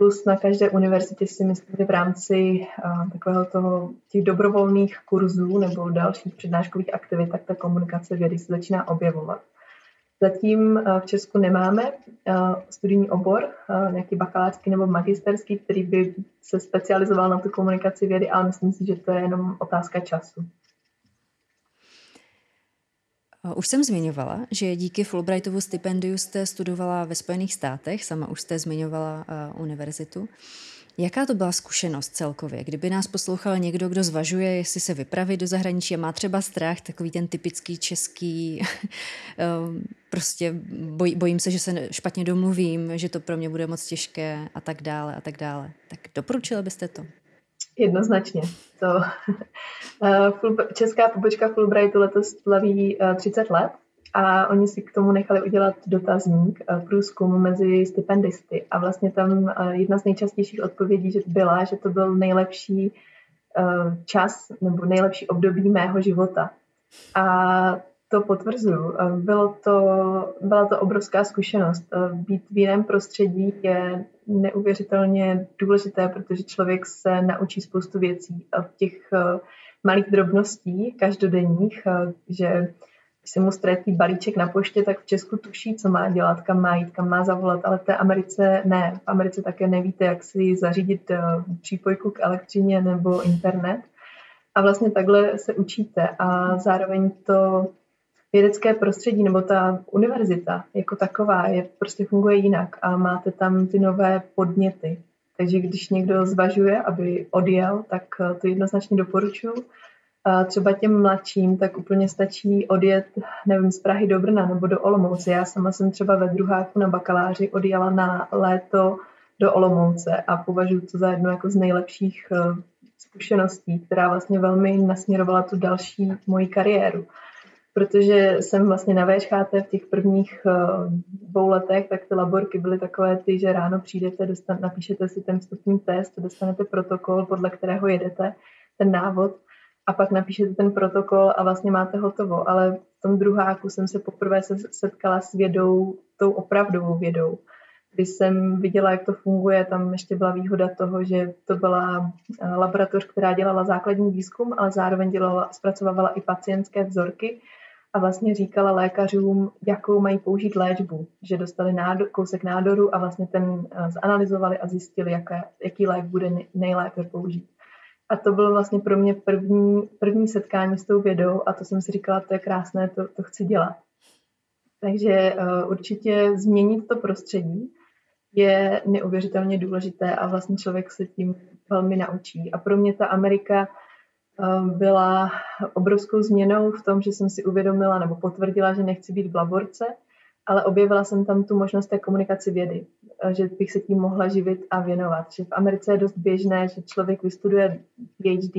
[0.00, 5.58] Plus na každé univerzitě si myslím, že v rámci uh, takového toho těch dobrovolných kurzů
[5.58, 9.40] nebo dalších přednáškových aktivit, tak ta komunikace vědy se začíná objevovat.
[10.22, 12.34] Zatím eh, v Česku nemáme eh,
[12.70, 18.30] studijní obor, eh, nějaký bakalářský nebo magisterský, který by se specializoval na tu komunikaci vědy,
[18.30, 20.44] ale myslím si, že to je jenom otázka času.
[23.56, 28.58] Už jsem zmiňovala, že díky Fulbrightovu stipendiu jste studovala ve Spojených státech, sama už jste
[28.58, 29.24] zmiňovala
[29.54, 30.28] uh, univerzitu.
[30.98, 32.64] Jaká to byla zkušenost celkově?
[32.64, 36.80] Kdyby nás poslouchal někdo, kdo zvažuje, jestli se vypravit do zahraničí a má třeba strach,
[36.80, 38.62] takový ten typický český,
[39.38, 40.54] ehm, prostě
[40.90, 44.60] boj, bojím se, že se špatně domluvím, že to pro mě bude moc těžké a
[44.60, 45.70] tak dále a tak dále.
[45.88, 47.06] Tak doporučila byste to?
[47.80, 48.42] Jednoznačně.
[48.80, 48.86] To,
[50.04, 53.72] eh, Česká pobočka Fulbrightu letos slaví 30 eh, let
[54.14, 59.54] a oni si k tomu nechali udělat dotazník, eh, průzkum mezi stipendisty a vlastně tam
[59.70, 62.92] jedna z nejčastějších odpovědí byla, že to byl nejlepší
[64.04, 66.50] čas nebo nejlepší období mého života.
[67.14, 68.96] A to potvrzuju.
[69.16, 71.84] Bylo to, byla to obrovská zkušenost.
[72.12, 78.92] Být v jiném prostředí je neuvěřitelně důležité, protože člověk se naučí spoustu věcí a těch
[79.84, 81.86] malých drobností každodenních,
[82.28, 82.74] že
[83.20, 86.60] když se mu ztratí balíček na poště, tak v Česku tuší, co má dělat, kam
[86.60, 88.92] má jít, kam má zavolat, ale v té Americe ne.
[88.94, 91.20] V Americe také nevíte, jak si zařídit eh,
[91.62, 93.80] přípojku k elektřině nebo internet.
[94.54, 97.68] A vlastně takhle se učíte a zároveň to
[98.32, 103.78] vědecké prostředí nebo ta univerzita jako taková je, prostě funguje jinak a máte tam ty
[103.78, 104.98] nové podněty.
[105.36, 109.54] Takže když někdo zvažuje, aby odjel, tak eh, to jednoznačně doporučuji
[110.24, 113.06] a třeba těm mladším, tak úplně stačí odjet,
[113.46, 115.30] nevím, z Prahy do Brna nebo do Olomouce.
[115.30, 118.98] Já sama jsem třeba ve druháku na bakaláři odjela na léto
[119.40, 122.62] do Olomouce a považuji to za jednu jako z nejlepších eh,
[122.98, 127.06] zkušeností, která vlastně velmi nasměrovala tu další moji kariéru.
[127.72, 130.52] Protože jsem vlastně na VŠHT v těch prvních eh,
[131.30, 135.40] dvou letech, tak ty laborky byly takové ty, že ráno přijdete, dostan, napíšete si ten
[135.40, 138.34] vstupní test, dostanete protokol, podle kterého jedete,
[138.78, 139.36] ten návod
[139.86, 142.48] a pak napíšete ten protokol a vlastně máte hotovo.
[142.48, 147.38] Ale v tom druháku jsem se poprvé setkala s vědou, tou opravdovou vědou.
[147.94, 152.54] Když jsem viděla, jak to funguje, tam ještě byla výhoda toho, že to byla eh,
[152.54, 157.40] laboratoř, která dělala základní výzkum, ale zároveň dělala, zpracovávala i pacientské vzorky
[157.92, 163.26] a vlastně říkala lékařům, jakou mají použít léčbu, že dostali nádor, kousek nádoru a vlastně
[163.26, 167.50] ten eh, zanalizovali a zjistili, jaké, jaký lék bude nejlépe použít.
[168.08, 171.82] A to bylo vlastně pro mě první, první setkání s tou vědou a to jsem
[171.82, 173.76] si říkala, to je krásné, to, to chci dělat.
[174.80, 177.72] Takže uh, určitě změnit to prostředí
[178.32, 181.34] je neuvěřitelně důležité a vlastně člověk se tím
[181.70, 182.52] velmi naučí.
[182.52, 183.68] A pro mě ta Amerika
[184.76, 185.30] byla
[185.74, 189.84] obrovskou změnou v tom, že jsem si uvědomila nebo potvrdila, že nechci být v laborce,
[190.46, 192.86] ale objevila jsem tam tu možnost té komunikaci vědy,
[193.30, 195.32] že bych se tím mohla živit a věnovat.
[195.32, 197.80] Že v Americe je dost běžné, že člověk vystuduje
[198.22, 198.56] PhD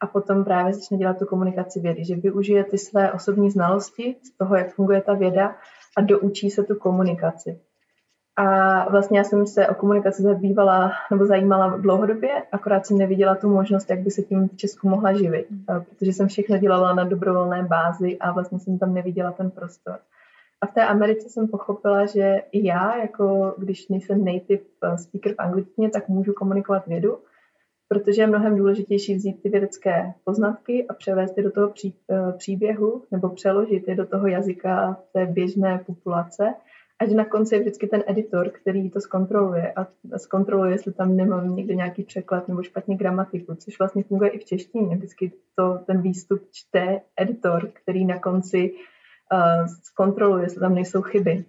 [0.00, 4.30] a potom právě začne dělat tu komunikaci vědy, že využije ty své osobní znalosti z
[4.30, 5.56] toho, jak funguje ta věda
[5.96, 7.60] a doučí se tu komunikaci.
[8.36, 13.48] A vlastně já jsem se o komunikaci zabývala nebo zajímala dlouhodobě, akorát jsem neviděla tu
[13.48, 17.62] možnost, jak by se tím v Česku mohla živit, protože jsem všechno dělala na dobrovolné
[17.62, 19.98] bázi a vlastně jsem tam neviděla ten prostor.
[20.64, 25.34] A v té Americe jsem pochopila, že i já, jako když nejsem native eh, speaker
[25.34, 27.18] v angličtině, tak můžu komunikovat vědu,
[27.88, 32.32] protože je mnohem důležitější vzít ty vědecké poznatky a převést je do toho pří, eh,
[32.32, 36.54] příběhu nebo přeložit je do toho jazyka té běžné populace.
[36.98, 41.16] A že na konci je vždycky ten editor, který to zkontroluje a zkontroluje, jestli tam
[41.16, 44.96] nemám někde nějaký překlad nebo špatně gramatiku, což vlastně funguje i v češtině.
[44.96, 48.74] Vždycky to, ten výstup čte editor, který na konci
[49.82, 51.44] zkontroluji, jestli tam nejsou chyby.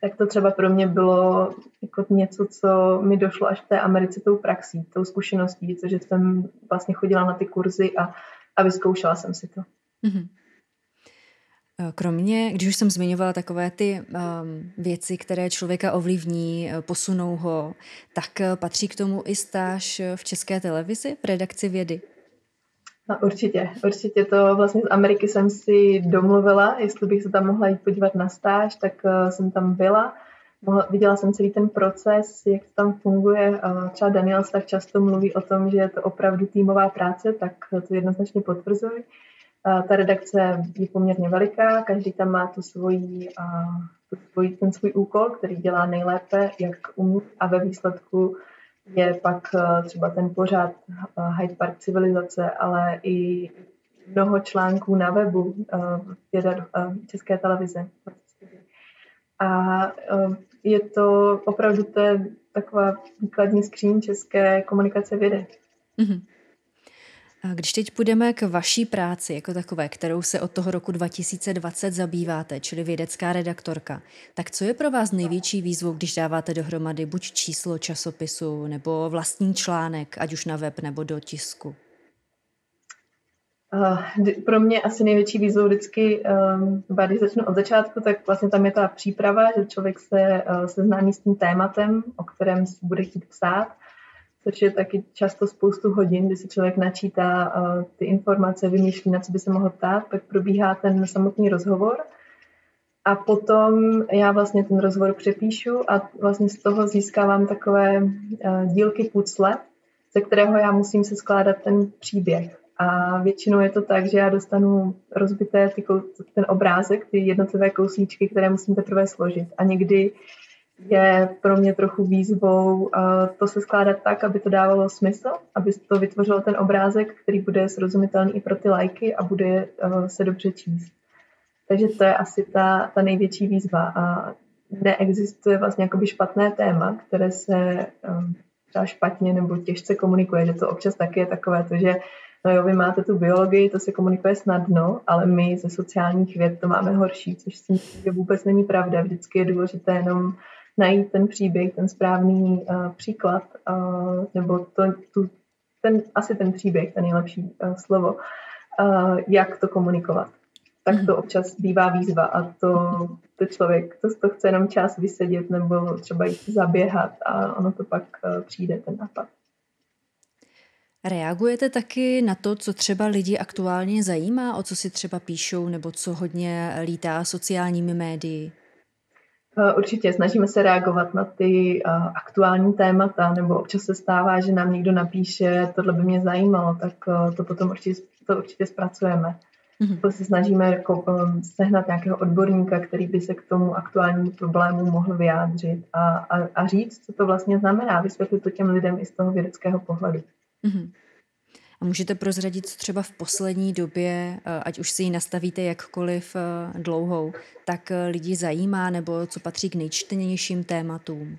[0.00, 1.50] Tak to třeba pro mě bylo
[1.82, 6.48] jako něco, co mi došlo až v té Americe tou praxí, tou zkušeností, což jsem
[6.70, 8.14] vlastně chodila na ty kurzy a,
[8.56, 9.60] a vyzkoušela jsem si to.
[9.60, 10.28] Mm-hmm.
[11.94, 17.74] Kromě, když už jsem zmiňovala takové ty um, věci, které člověka ovlivní, eh, posunou ho,
[18.14, 22.00] tak eh, patří k tomu i stáž v české televizi v redakci vědy?
[23.08, 27.68] No, určitě, určitě to vlastně z Ameriky jsem si domluvila, jestli bych se tam mohla
[27.68, 30.14] jít podívat na stáž, tak uh, jsem tam byla.
[30.62, 33.50] Mohla, viděla jsem celý ten proces, jak to tam funguje.
[33.50, 37.52] Uh, třeba Daniel tak často mluví o tom, že je to opravdu týmová práce, tak
[37.88, 39.04] to jednoznačně potvrzuji.
[39.62, 43.28] Ta redakce je poměrně veliká, každý tam má tu svoji,
[44.10, 48.36] tu svoji, ten svůj úkol, který dělá nejlépe, jak umí a ve výsledku
[48.86, 53.50] je pak eh, třeba ten pořád eh, Hyde Park civilizace, ale i
[54.06, 55.54] mnoho článků na webu
[56.34, 56.46] eh,
[57.06, 57.88] České televize.
[59.38, 59.92] A
[60.64, 65.46] je to opravdu to je taková výkladní skříň české komunikace vědy.
[65.98, 66.20] Mm-hmm.
[67.54, 72.60] Když teď půjdeme k vaší práci jako takové, kterou se od toho roku 2020 zabýváte,
[72.60, 74.02] čili vědecká redaktorka,
[74.34, 79.54] tak co je pro vás největší výzvou, když dáváte dohromady buď číslo časopisu nebo vlastní
[79.54, 81.74] článek, ať už na web nebo do tisku?
[84.46, 86.22] pro mě asi největší výzvou vždycky,
[86.56, 90.66] um, když začnu od začátku, tak vlastně tam je ta příprava, že člověk se uh,
[90.66, 93.68] seznámí s tím tématem, o kterém bude chtít psát
[94.44, 99.20] což je taky často spoustu hodin, kdy si člověk načítá uh, ty informace, vymýšlí, na
[99.20, 101.96] co by se mohl ptát, pak probíhá ten samotný rozhovor
[103.04, 109.04] a potom já vlastně ten rozhovor přepíšu a vlastně z toho získávám takové uh, dílky
[109.04, 109.58] pucle,
[110.14, 112.58] ze kterého já musím se skládat ten příběh.
[112.78, 115.84] A většinou je to tak, že já dostanu rozbité ty,
[116.34, 119.48] ten obrázek, ty jednotlivé kousíčky, které musím teprve složit.
[119.58, 120.10] A někdy
[120.78, 122.90] je pro mě trochu výzvou
[123.38, 127.68] to se skládat tak, aby to dávalo smysl, aby to vytvořilo ten obrázek, který bude
[127.68, 129.68] srozumitelný i pro ty lajky a bude
[130.06, 130.92] se dobře číst.
[131.68, 134.34] Takže to je asi ta, ta největší výzva a
[134.82, 137.86] neexistuje vlastně jakoby špatné téma, které se
[138.68, 141.94] třeba špatně nebo těžce komunikuje, že to občas taky je takové to, že
[142.44, 146.60] no jo, vy máte tu biologii, to se komunikuje snadno, ale my ze sociálních věd
[146.60, 149.02] to máme horší, což si myslím, že vůbec není pravda.
[149.02, 150.34] Vždycky je důležité jenom
[150.78, 154.82] najít ten příběh, ten správný uh, příklad, uh, nebo to,
[155.14, 155.30] tu,
[155.80, 158.16] ten, asi ten příběh, ten nejlepší uh, slovo,
[158.80, 160.28] uh, jak to komunikovat.
[160.84, 162.78] Tak to občas bývá výzva a to,
[163.36, 167.84] to člověk to, to chce jenom čas vysedět nebo třeba jít zaběhat a ono to
[167.84, 169.28] pak uh, přijde, ten nápad.
[171.04, 175.92] Reagujete taky na to, co třeba lidi aktuálně zajímá, o co si třeba píšou, nebo
[175.92, 178.52] co hodně lítá sociálními médii?
[179.58, 184.52] Eh, určitě snažíme se reagovat na ty uh, aktuální témata, nebo občas se stává, že
[184.52, 189.38] nám někdo napíše, tohle by mě zajímalo, tak uh, to potom určitě to určitě zpracujeme.
[189.80, 190.00] Mm-hmm.
[190.00, 191.04] To se snažíme jako,
[191.42, 196.66] sehnat nějakého odborníka, který by se k tomu aktuálnímu problému mohl vyjádřit a, a, a
[196.66, 200.18] říct, co to vlastně znamená, vysvětlit to těm lidem i z toho vědeckého pohledu.
[200.64, 200.90] Mm-hmm.
[201.82, 206.36] A můžete prozradit, co třeba v poslední době, eh, ať už si ji nastavíte jakkoliv
[206.36, 207.32] eh, dlouhou,
[207.64, 211.38] tak eh, lidi zajímá, nebo co patří k nejčtenějším tématům?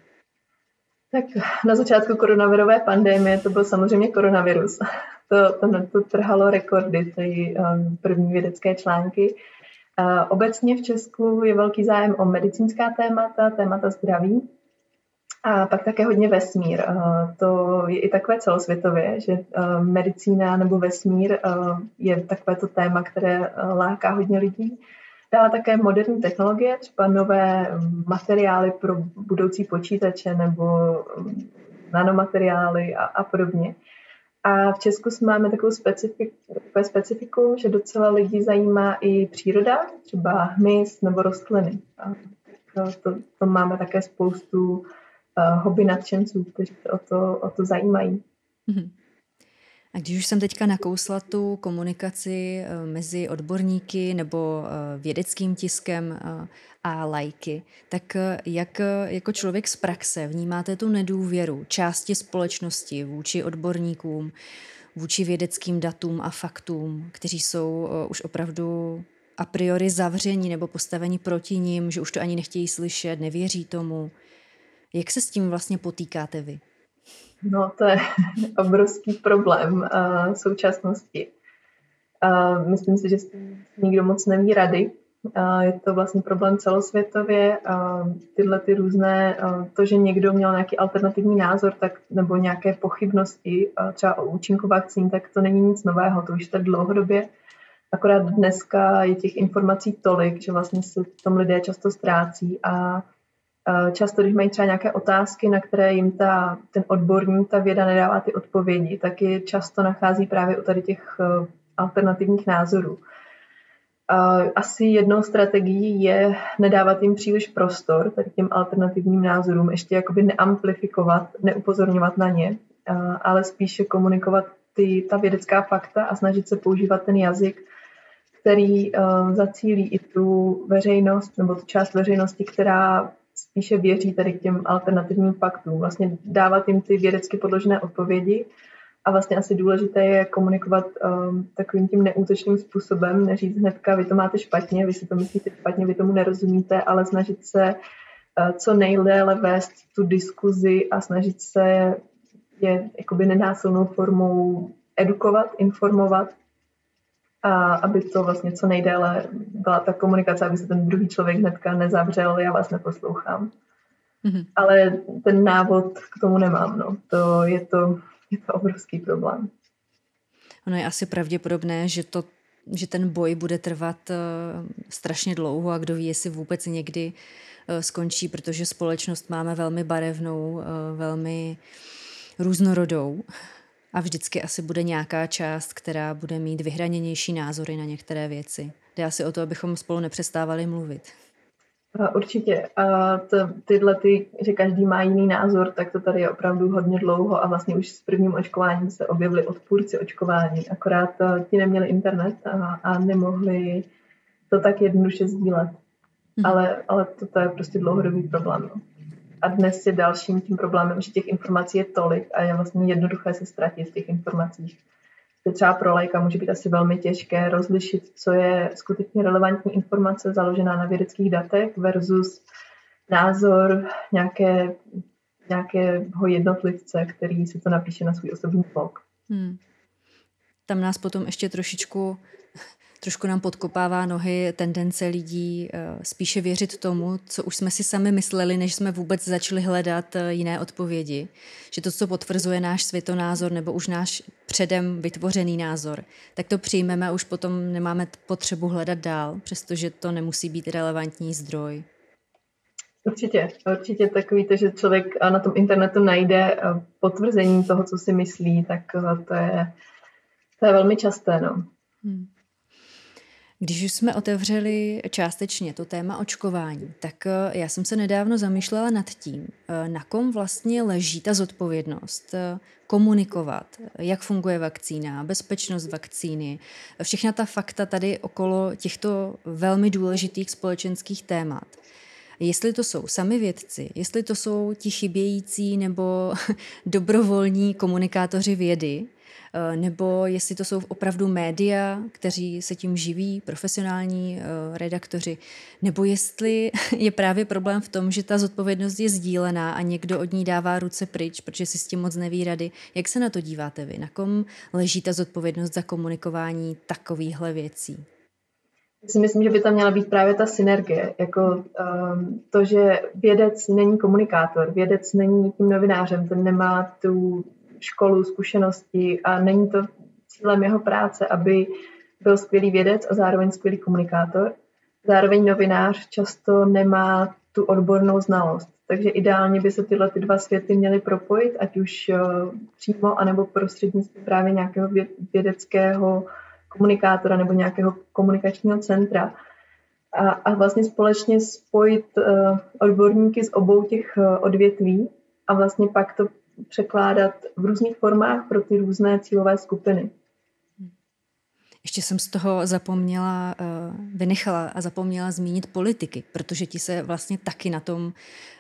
[1.12, 1.26] Tak
[1.68, 4.80] na začátku koronavirové pandemie to byl samozřejmě koronavirus.
[5.30, 9.36] To, to, to trhalo rekordy, ty um, první vědecké články.
[10.30, 14.50] Obecně v Česku je velký zájem o medicínská témata, témata zdraví.
[15.44, 16.84] A pak také hodně vesmír.
[16.90, 23.04] Uh, to je i takové celosvětově, že uh, medicína nebo vesmír uh, je takovéto téma,
[23.04, 24.80] které láká hodně lidí.
[25.34, 27.78] Dále také moderní technologie, třeba nové
[28.08, 30.64] materiály pro budoucí počítače nebo
[31.18, 31.52] um,
[31.94, 33.76] nanomateriály a, a podobně.
[34.44, 40.44] A v Česku máme takovou specifik, takové specifikum, že docela lidi zajímá i příroda, třeba
[40.44, 41.80] hmyz nebo rostliny.
[41.98, 42.14] A
[42.76, 44.86] to, to, to máme také spoustu
[45.38, 48.24] uh, hobby nadšenců, kteří se o to, o to zajímají.
[48.70, 48.90] Mm-hmm.
[49.96, 56.20] A když už jsem teďka nakousla tu komunikaci eh, mezi odborníky nebo eh, vědeckým tiskem
[56.22, 56.48] eh,
[56.84, 64.32] a lajky, tak jak jako člověk z praxe vnímáte tu nedůvěru části společnosti vůči odborníkům,
[64.96, 69.04] vůči vědeckým datům a faktům, kteří jsou už opravdu
[69.38, 74.12] a priori zavření nebo postaveni proti ním, že už to ani nechtějí slyšet, nevěří tomu.
[74.94, 76.60] Jak se s tím vlastně potýkáte vy?
[77.44, 77.98] No, to je
[78.58, 81.28] obrovský problém uh, současnosti.
[82.24, 83.18] Uh, myslím si, že
[83.84, 84.92] nikdo moc neví rady.
[85.38, 87.58] Uh, je to vlastně problém celosvětově.
[87.70, 92.74] Uh, tyhle ty různé, uh, to, že někdo měl nějaký alternativní názor tak, nebo nějaké
[92.74, 97.30] pochybnosti uh, třeba o účinku vakcín, tak to není nic nového, to už tak dlouhodobě.
[97.92, 103.04] Akorát dneska je těch informací tolik, že vlastně se tom lidé často ztrácí a
[103.92, 108.20] často, když mají třeba nějaké otázky, na které jim ta, ten odborník, ta věda nedává
[108.20, 111.48] ty odpovědi, tak je často nachází právě u tady těch eh,
[111.78, 113.00] alternativních názorů.
[114.12, 120.24] Eh, asi jednou strategií je nedávat jim příliš prostor, tady těm alternativním názorům, ještě jakoby
[120.24, 122.58] neamplifikovat, neupozorňovat na ně,
[123.22, 127.66] ale spíše komunikovat ty, ta vědecká fakta a snažit se používat ten jazyk,
[128.42, 128.92] který
[129.32, 133.12] zacílí i tu veřejnost nebo tu část veřejnosti, která
[133.54, 135.80] spíše věří tady k těm alternativním faktům.
[135.80, 138.46] Vlastně dávat jim ty vědecky podložené odpovědi
[139.06, 144.16] a vlastně asi důležité je komunikovat um, takovým tím neútočným způsobem, neříct hnedka, vy to
[144.16, 147.76] máte špatně, vy si to myslíte špatně, vy tomu nerozumíte, ale snažit se
[148.40, 151.96] uh, co nejdéle vést tu diskuzi a snažit se
[152.62, 156.30] je jakoby nenásilnou formou edukovat, informovat
[157.44, 161.74] a aby to vlastně co nejdéle byla ta komunikace, aby se ten druhý člověk hnedka
[161.74, 163.52] nezavřel, já vás neposlouchám.
[164.26, 164.46] Mm-hmm.
[164.56, 166.98] Ale ten návod k tomu nemám, no.
[167.10, 168.00] To je to,
[168.32, 169.50] je to obrovský problém.
[170.68, 172.24] Ono je asi pravděpodobné, že to
[172.72, 174.16] že ten boj bude trvat uh,
[174.90, 180.52] strašně dlouho a kdo ví, jestli vůbec někdy uh, skončí, protože společnost máme velmi barevnou,
[180.52, 180.64] uh,
[180.98, 181.58] velmi
[182.40, 183.24] různorodou
[183.94, 188.72] a vždycky asi bude nějaká část, která bude mít vyhraněnější názory na některé věci.
[188.98, 191.02] Jde asi o to, abychom spolu nepřestávali mluvit.
[192.16, 192.70] Určitě.
[192.76, 197.00] A to, tyhle, ty, že každý má jiný názor, tak to tady je opravdu hodně
[197.00, 200.70] dlouho a vlastně už s prvním očkováním se objevili odpůrci očkování.
[200.70, 203.84] Akorát eh, ti neměli internet a, a nemohli
[204.50, 205.70] to tak jednoduše sdílet.
[206.38, 206.46] Hmm.
[206.46, 208.62] Ale, ale to, to je prostě dlouhodobý problém.
[208.62, 208.82] No.
[209.44, 213.34] A dnes je dalším tím problémem, že těch informací je tolik a je vlastně jednoduché
[213.34, 214.78] se ztratit v těch informacích.
[215.44, 220.34] To třeba pro lajka může být asi velmi těžké rozlišit, co je skutečně relevantní informace
[220.34, 222.42] založená na vědeckých datech versus
[223.10, 224.76] názor nějaké,
[225.50, 229.00] nějakého jednotlivce, který si to napíše na svůj osobní blog.
[229.30, 229.58] Hmm.
[230.66, 232.18] Tam nás potom ještě trošičku
[233.04, 238.12] trošku nám podkopává nohy tendence lidí eh, spíše věřit tomu, co už jsme si sami
[238.12, 241.28] mysleli, než jsme vůbec začali hledat eh, jiné odpovědi.
[241.74, 247.08] Že to, co potvrzuje náš světonázor nebo už náš předem vytvořený názor, tak to přijmeme
[247.08, 251.84] a už potom nemáme potřebu hledat dál, přestože to nemusí být relevantní zdroj.
[253.04, 256.60] Určitě, určitě takový to, že člověk na tom internetu najde eh,
[257.00, 258.80] potvrzení toho, co si myslí, tak
[259.28, 259.74] to je,
[260.60, 261.42] to je velmi časté.
[261.42, 261.64] No.
[262.04, 262.33] Hmm.
[263.60, 268.90] Když už jsme otevřeli částečně to téma očkování, tak eh, já jsem se nedávno zamýšlela
[268.90, 273.68] nad tím, eh, na kom vlastně leží ta zodpovědnost eh, komunikovat,
[274.00, 276.60] jak funguje vakcína, bezpečnost vakcíny,
[277.04, 281.68] všechna ta fakta tady okolo těchto velmi důležitých společenských témat.
[282.40, 286.34] Jestli to jsou sami vědci, jestli to jsou ti chybějící nebo
[286.86, 289.06] dobrovolní komunikátoři vědy,
[289.76, 295.38] nebo jestli to jsou opravdu média, kteří se tím živí, profesionální eh, redaktoři,
[295.82, 300.34] nebo jestli je právě problém v tom, že ta zodpovědnost je sdílená a někdo od
[300.34, 302.72] ní dává ruce pryč, protože si s tím moc neví rady.
[302.96, 303.98] Jak se na to díváte vy?
[303.98, 308.06] Na kom leží ta zodpovědnost za komunikování takovýchhle věcí?
[309.04, 313.02] Já si myslím, že by tam měla být právě ta synergie, jako um, to, že
[313.16, 317.46] vědec není komunikátor, vědec není tím novinářem, ten nemá tu
[317.84, 319.82] školu, zkušenosti a není to
[320.28, 321.68] cílem jeho práce, aby
[322.22, 324.54] byl skvělý vědec a zároveň skvělý komunikátor.
[325.08, 328.70] Zároveň novinář často nemá tu odbornou znalost.
[328.88, 332.20] Takže ideálně by se tyhle ty dva světy měly propojit, ať už eh,
[332.76, 334.90] přímo, anebo prostřednictvím právě nějakého
[335.34, 336.26] vědeckého
[336.70, 339.34] komunikátora nebo nějakého komunikačního centra.
[340.14, 345.10] A, a vlastně společně spojit uh, odborníky z obou těch uh, odvětví
[345.48, 346.28] a vlastně pak to
[346.68, 350.12] překládat v různých formách pro ty různé cílové skupiny.
[351.86, 353.64] Ještě jsem z toho zapomněla, eh,
[354.16, 358.14] vynechala a zapomněla zmínit politiky, protože ti se vlastně taky na tom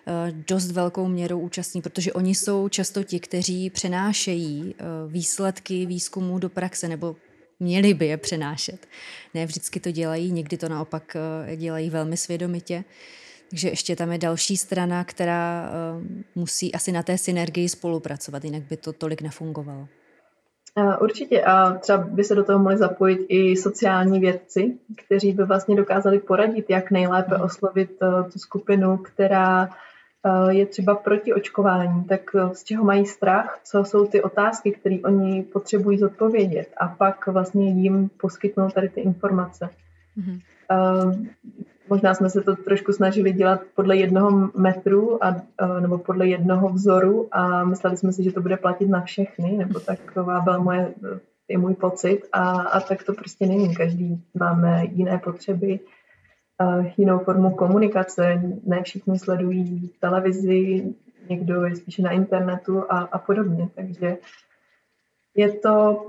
[0.07, 6.39] eh, dost velkou měrou účastní, protože oni jsou často ti, kteří přenášejí eh, výsledky výzkumů
[6.39, 7.15] do praxe, nebo
[7.59, 8.87] měli by je přenášet.
[9.33, 11.17] Ne vždycky to dělají, někdy to naopak
[11.55, 12.83] dělají velmi svědomitě.
[13.53, 18.63] Takže ještě tam je další strana, která uh, musí asi na té synergii spolupracovat, jinak
[18.63, 19.87] by to tolik nefungovalo.
[21.01, 25.75] Určitě a třeba by se do toho mohli zapojit i sociální vědci, kteří by vlastně
[25.75, 27.43] dokázali poradit, jak nejlépe mhm.
[27.43, 29.69] oslovit uh, tu skupinu, která
[30.25, 32.21] uh, je třeba proti očkování, tak
[32.53, 37.69] z čeho mají strach, co jsou ty otázky, které oni potřebují zodpovědět a pak vlastně
[37.69, 39.69] jim poskytnout tady ty informace.
[40.17, 40.41] Mm-hmm.
[41.89, 45.41] Možná jsme se to trošku snažili dělat podle jednoho metru a,
[45.79, 49.79] nebo podle jednoho vzoru a mysleli jsme si, že to bude platit na všechny, nebo
[49.79, 50.93] taková byla moje,
[51.47, 53.75] je můj pocit a, a tak to prostě není.
[53.75, 55.79] Každý máme jiné potřeby,
[56.97, 60.93] jinou formu komunikace, ne všichni sledují televizi,
[61.29, 64.17] někdo je spíše na internetu a, a podobně, takže
[65.35, 66.05] je to,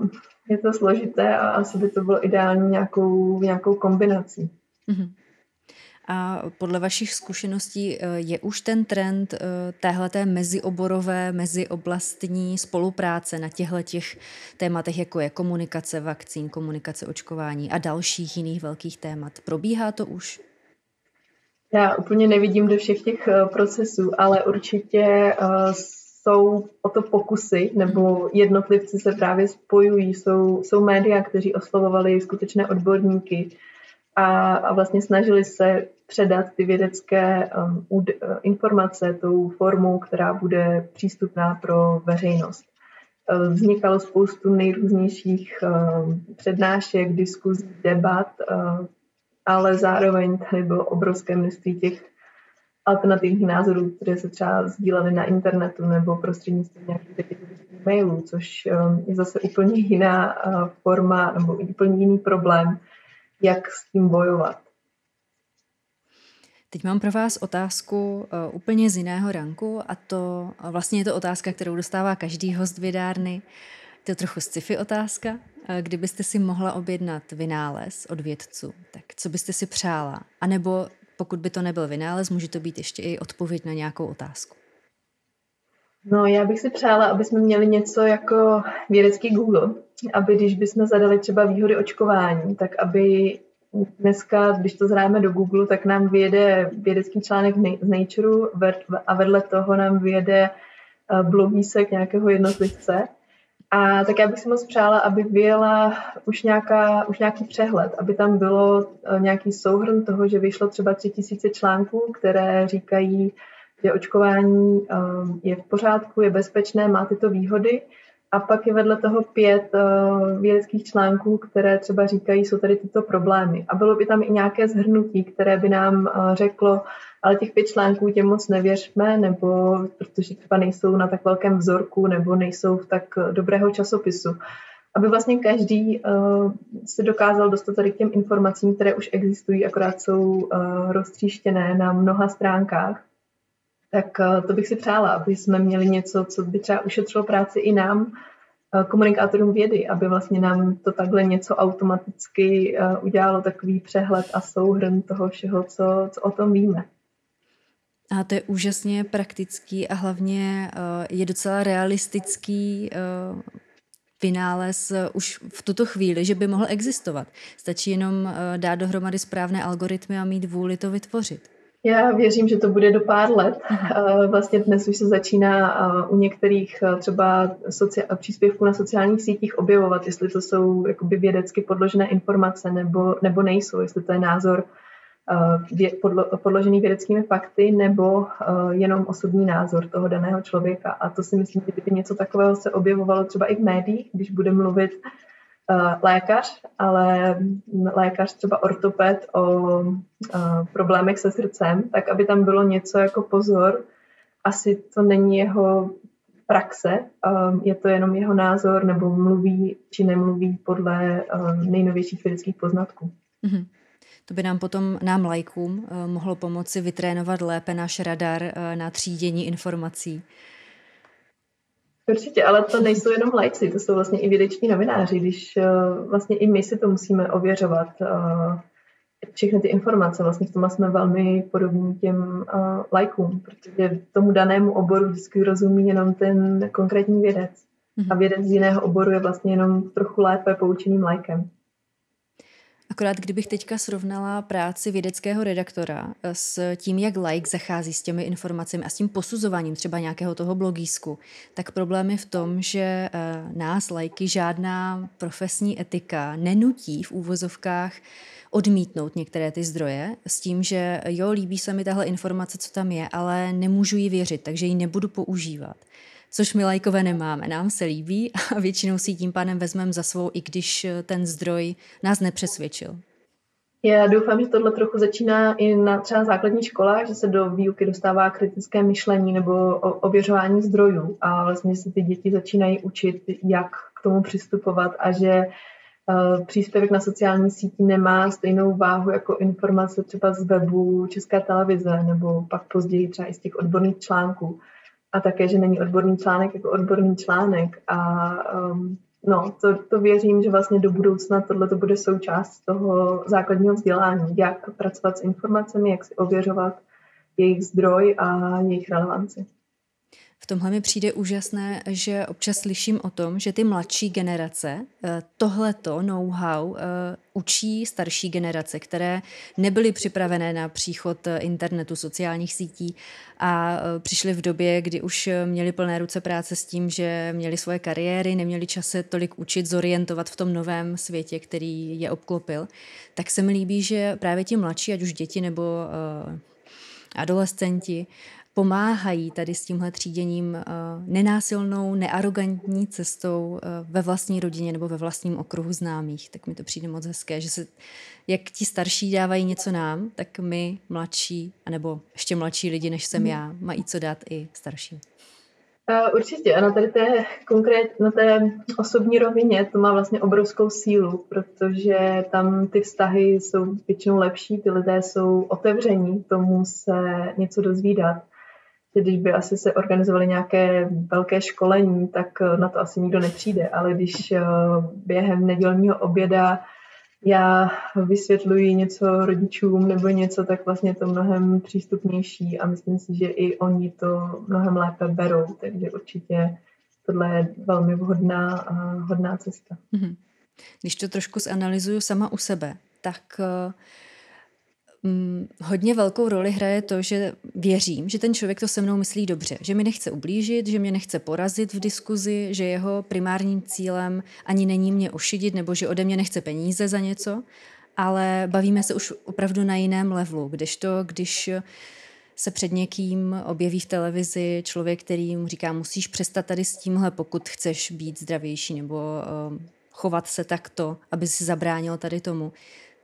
[0.49, 4.49] je to složité a asi by to bylo ideální nějakou, nějakou kombinací.
[4.91, 5.09] Mm-hmm.
[6.07, 9.37] A podle vašich zkušeností eh, je už ten trend eh,
[9.79, 14.17] téhleté mezioborové, mezioblastní spolupráce na těchto těch
[14.57, 19.33] tématech, jako je komunikace vakcín, komunikace očkování a dalších jiných velkých témat.
[19.45, 20.41] Probíhá to už?
[21.73, 25.35] Já úplně nevidím do všech těch eh, procesů, ale určitě
[26.13, 32.67] jsou o to pokusy, nebo jednotlivci se právě spojují, jsou, jsou média, kteří oslovovali skutečné
[32.67, 33.57] odborníky,
[34.15, 38.03] a, a vlastně snažili se předat ty vědecké um, uh,
[38.43, 42.65] informace tou formou, která bude přístupná pro veřejnost.
[43.31, 48.27] Uh, vznikalo spoustu nejrůznějších uh, přednášek, diskuzí, debat,
[49.45, 52.05] ale zároveň tady bylo obrovské množství těch
[52.85, 57.37] alternativních názorů, které se třeba sdílely na internetu nebo prostřednictvím nějakých
[57.85, 58.65] mailů, což
[59.07, 60.35] je zase úplně jiná
[60.83, 62.79] forma nebo úplně jiný problém,
[63.41, 64.64] jak s tím bojovat.
[66.75, 71.15] Teď mám pro vás otázku uh, úplně z jiného ranku a to vlastně je to
[71.15, 73.41] otázka, kterou dostává každý host vydárny.
[74.03, 75.29] To je trochu sci-fi otázka.
[75.29, 75.37] Uh,
[75.81, 80.19] kdybyste si mohla objednat vynález od vědců, tak co byste si přála?
[80.41, 84.07] A nebo pokud by to nebyl vynález, může to být ještě i odpověď na nějakou
[84.07, 84.55] otázku.
[86.05, 89.69] No, já bych si přála, aby jsme měli něco jako vědecký Google,
[90.13, 93.39] aby když bychom zadali třeba výhody očkování, tak aby
[93.99, 98.27] dneska, když to zráme do Google, tak nám vyjede vědecký článek z Nature
[99.07, 103.07] a vedle toho nám vyjede eh, blogísek nějakého jednotlivce.
[103.71, 105.93] A tak já bych si moc přála, aby vyjela
[106.25, 110.93] už, nějaká, už nějaký přehled, aby tam bylo eh, nějaký souhrn toho, že vyšlo třeba
[110.93, 113.33] tři tisíce článků, které říkají,
[113.83, 114.95] že očkování eh,
[115.43, 117.81] je v pořádku, je bezpečné, má tyto výhody
[118.31, 123.01] a pak je vedle toho pět uh, vědeckých článků, které třeba říkají, jsou tady tyto
[123.01, 123.65] problémy.
[123.67, 126.81] A bylo by tam i nějaké zhrnutí, které by nám uh, řeklo,
[127.23, 132.07] ale těch pět článků těm moc nevěřme, nebo protože třeba nejsou na tak velkém vzorku,
[132.07, 134.37] nebo nejsou v tak dobrého časopisu.
[134.95, 136.53] aby vlastně každý uh,
[136.85, 141.93] se dokázal dostat tady k těm informacím, které už existují, akorát jsou uh, roztříštěné na
[141.93, 143.03] mnoha stránkách.
[143.95, 147.59] Tak uh, to bych si přála, aby jsme měli něco, co by třeba ušetřilo práci
[147.59, 153.79] i nám, uh, komunikátorům vědy, aby vlastně nám to takhle něco automaticky uh, udělalo takový
[153.79, 156.85] přehled a souhrn toho všeho, co, co o tom víme.
[158.11, 160.71] A to je úžasně praktický a hlavně
[161.09, 162.89] je docela realistický
[164.21, 167.27] vynález už v tuto chvíli, že by mohl existovat.
[167.57, 171.54] Stačí jenom dát dohromady správné algoritmy a mít vůli to vytvořit.
[171.85, 173.59] Já věřím, že to bude do pár let.
[173.71, 180.05] Uh, vlastně dnes už se začíná u některých třeba socia- příspěvků na sociálních sítích objevovat,
[180.05, 184.63] jestli to jsou jakoby vědecky podložené informace nebo, nebo nejsou, jestli to je názor
[185.31, 190.91] Eh, podložený vědeckými fakty nebo eh, jenom osobní názor toho daného člověka.
[190.91, 194.31] A to si myslím, že kdyby něco takového se objevovalo třeba i v médiích, když
[194.31, 195.09] bude mluvit eh,
[196.03, 197.39] lékař, ale
[197.95, 199.83] lékař třeba ortoped o
[200.73, 203.83] problémech se srdcem, tak aby tam bylo něco jako pozor,
[204.43, 205.89] asi to není jeho
[206.47, 206.99] praxe,
[207.63, 211.23] je to jenom jeho názor nebo mluví či nemluví podle
[211.69, 213.11] nejnovějších vědeckých poznatků.
[213.43, 213.65] Mm-hmm.
[214.25, 218.89] To by nám potom, nám lajkům, eh, mohlo pomoci vytrénovat lépe náš radar eh, na
[218.89, 220.23] třídění informací.
[222.09, 225.65] Určitě, ale to nejsou jenom lajci, to jsou vlastně i vědeční novináři, když eh,
[226.09, 227.87] vlastně i my si to musíme ověřovat,
[229.33, 232.45] všechny ty informace, vlastně v tom jsme velmi podobní těm
[232.91, 237.65] lajkům, protože tomu danému oboru vždycky rozumí jenom ten konkrétní vědec.
[237.97, 238.19] A mhm.
[238.19, 241.49] vědec z jiného oboru je vlastně jenom trochu lépe poučeným lajkem.
[242.95, 248.23] Akorát kdybych teďka srovnala práci vědeckého redaktora eh, s tím, jak like zachází s těmi
[248.23, 251.19] informacemi a s tím posuzováním třeba nějakého toho blogísku,
[251.53, 253.09] tak problém je v tom, že eh,
[253.55, 257.93] nás lajky žádná profesní etika nenutí v úvozovkách
[258.51, 262.91] odmítnout některé ty zdroje s tím, že jo, líbí se mi tahle informace, co tam
[262.91, 265.77] je, ale nemůžu ji věřit, takže ji nebudu používat
[266.31, 267.47] což my lajkové nemáme.
[267.47, 271.25] Nám se líbí a většinou si tím pádem vezmeme za svou, i když eh, ten
[271.25, 272.97] zdroj nás nepřesvědčil.
[273.85, 277.85] Já doufám, že tohle trochu začíná i na třeba základní školách, že se do výuky
[277.85, 283.67] dostává kritické myšlení nebo ověřování zdrojů a vlastně si ty děti začínají učit, jak
[283.99, 285.47] k tomu přistupovat a že
[286.09, 292.03] uh, příspěvek na sociální síti nemá stejnou váhu jako informace třeba z webu České televize
[292.03, 294.59] nebo pak později třeba i z těch odborných článků
[295.15, 298.29] a také, že není odborný článek jako odborný článek a
[298.71, 298.97] um,
[299.27, 304.37] no, to, to věřím, že vlastně do budoucna tohle to bude součást toho základního vzdělání,
[304.37, 306.79] jak pracovat s informacemi, jak si ověřovat
[307.37, 309.45] jejich zdroj a jejich relevanci.
[310.39, 315.23] V tomhle mi přijde úžasné, že občas slyším o tom, že ty mladší generace eh,
[315.37, 316.81] tohleto know-how eh,
[317.33, 319.21] učí starší generace, které
[319.57, 322.95] nebyly připravené na příchod eh, internetu, sociálních sítí
[323.39, 327.79] a přišly v době, kdy už měli plné ruce práce s tím, že měli svoje
[327.79, 332.67] kariéry, neměli čas se tolik učit, zorientovat v tom novém světě, který je obklopil.
[333.13, 335.63] Tak se mi líbí, že právě ti mladší, ať už děti nebo
[337.15, 338.07] adolescenti,
[338.55, 340.63] pomáhají tady s tímhle tříděním uh,
[341.07, 346.29] nenásilnou, nearogantní cestou uh, ve vlastní rodině nebo ve vlastním okruhu známých.
[346.29, 347.67] Tak mi to přijde moc hezké, že se,
[348.27, 353.21] jak ti starší dávají něco nám, tak my mladší, anebo ještě mladší lidi, než jsem
[353.21, 353.27] hmm.
[353.27, 354.99] já, mají co dát i starším.
[355.89, 360.69] Uh, určitě a na tady té konkrét, na té osobní rovině to má vlastně obrovskou
[360.69, 366.93] sílu, protože tam ty vztahy jsou většinou lepší, ty lidé jsou otevření tomu se
[367.37, 368.23] něco dozvídat
[369.01, 373.67] když by asi se organizovaly nějaké velké školení, tak eh, na to asi nikdo nepřijde,
[373.67, 374.41] ale když eh,
[375.05, 376.59] během nedělního oběda
[377.27, 383.25] já vysvětluji něco rodičům nebo něco, tak vlastně to mnohem přístupnější a myslím si, že
[383.25, 386.57] i oni to mnohem lépe berou, takže určitě
[387.05, 389.77] tohle je velmi vhodná a hodná cesta.
[389.91, 390.15] Mhm.
[390.81, 393.73] Když to trošku zanalizuju sama u sebe, tak uh
[395.05, 399.25] Mm, hodně velkou roli hraje to, že věřím, že ten člověk to se mnou myslí
[399.25, 404.23] dobře, že mi nechce ublížit, že mě nechce porazit v diskuzi, že jeho primárním cílem
[404.45, 407.43] ani není mě ošidit nebo že ode mě nechce peníze za něco,
[407.97, 411.49] ale bavíme se už opravdu na jiném levelu, kdežto, když
[412.35, 417.11] se před někým objeví v televizi člověk, který mu říká, musíš přestat tady s tímhle,
[417.11, 419.57] pokud chceš být zdravější nebo uh,
[419.91, 422.53] chovat se takto, aby si zabránil tady tomu,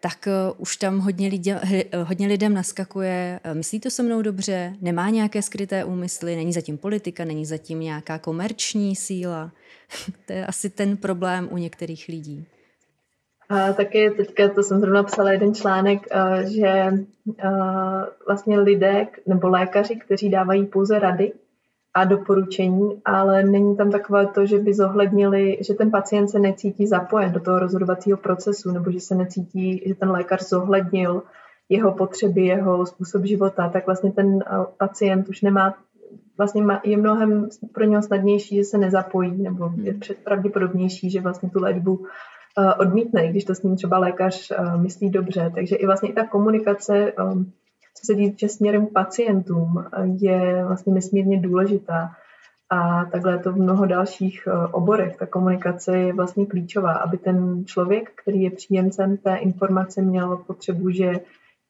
[0.02, 0.28] tak
[0.58, 1.60] už tam hodně, lidě,
[2.04, 7.26] hodně lidem naskakuje, myslí to se mnou dobře, nemá nějaké skryté úmysly, není zatím politika,
[7.26, 9.52] není zatím nějaká komerční síla.
[10.26, 12.46] to je asi ten problém u některých lidí.
[13.50, 16.00] A taky teďka, to jsem zrovna psala jeden článek,
[16.48, 16.92] že
[18.28, 21.32] vlastně lidé nebo lékaři, kteří dávají pouze rady
[21.94, 26.88] a doporučení, ale není tam takové to, že by zohlednili, že ten pacient se necítí
[26.88, 31.24] zapojen do toho rozhodovacího procesu, nebo že se necítí, že ten lékař zohlednil
[31.70, 34.40] jeho potřeby, jeho způsob života, tak vlastně ten
[34.78, 35.76] pacient už nemá,
[36.38, 41.62] vlastně je mnohem pro něho snadnější, že se nezapojí, nebo je pravděpodobnější, že vlastně tu
[41.62, 42.06] léčbu
[42.58, 45.52] Eh, odmítne, když to s ním třeba lékař eh, myslí dobře.
[45.56, 47.14] Takže i vlastně i ta komunikace, eh,
[48.02, 49.86] co se týče směrem pacientům,
[50.22, 52.12] je vlastně nesmírně důležitá.
[52.70, 55.18] A takhle to v mnoho dalších oborech.
[55.18, 60.90] Ta komunikace je vlastně klíčová, aby ten člověk, který je příjemcem té informace, měl potřebu,
[60.90, 61.14] že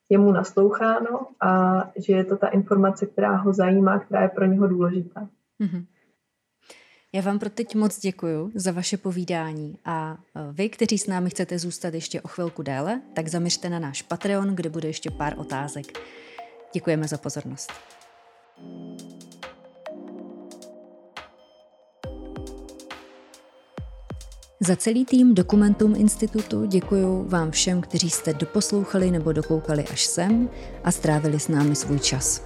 [0.09, 4.45] je mu nasloucháno a že je to ta informace, která ho zajímá, která je pro
[4.45, 5.27] něho důležitá.
[5.61, 5.85] Mm-hmm.
[7.13, 11.29] Já vám pro teď moc děkuji za vaše povídání a e, vy, kteří s námi
[11.29, 15.33] chcete zůstat ještě o chvilku déle, tak zaměřte na náš Patreon, kde bude ještě pár
[15.37, 15.99] otázek.
[16.73, 17.71] Děkujeme za pozornost.
[24.59, 30.49] Za celý tým Dokumentum Institutu děkuji vám všem, kteří jste doposlouchali nebo dokoukali až sem
[30.83, 32.45] a strávili s námi svůj čas.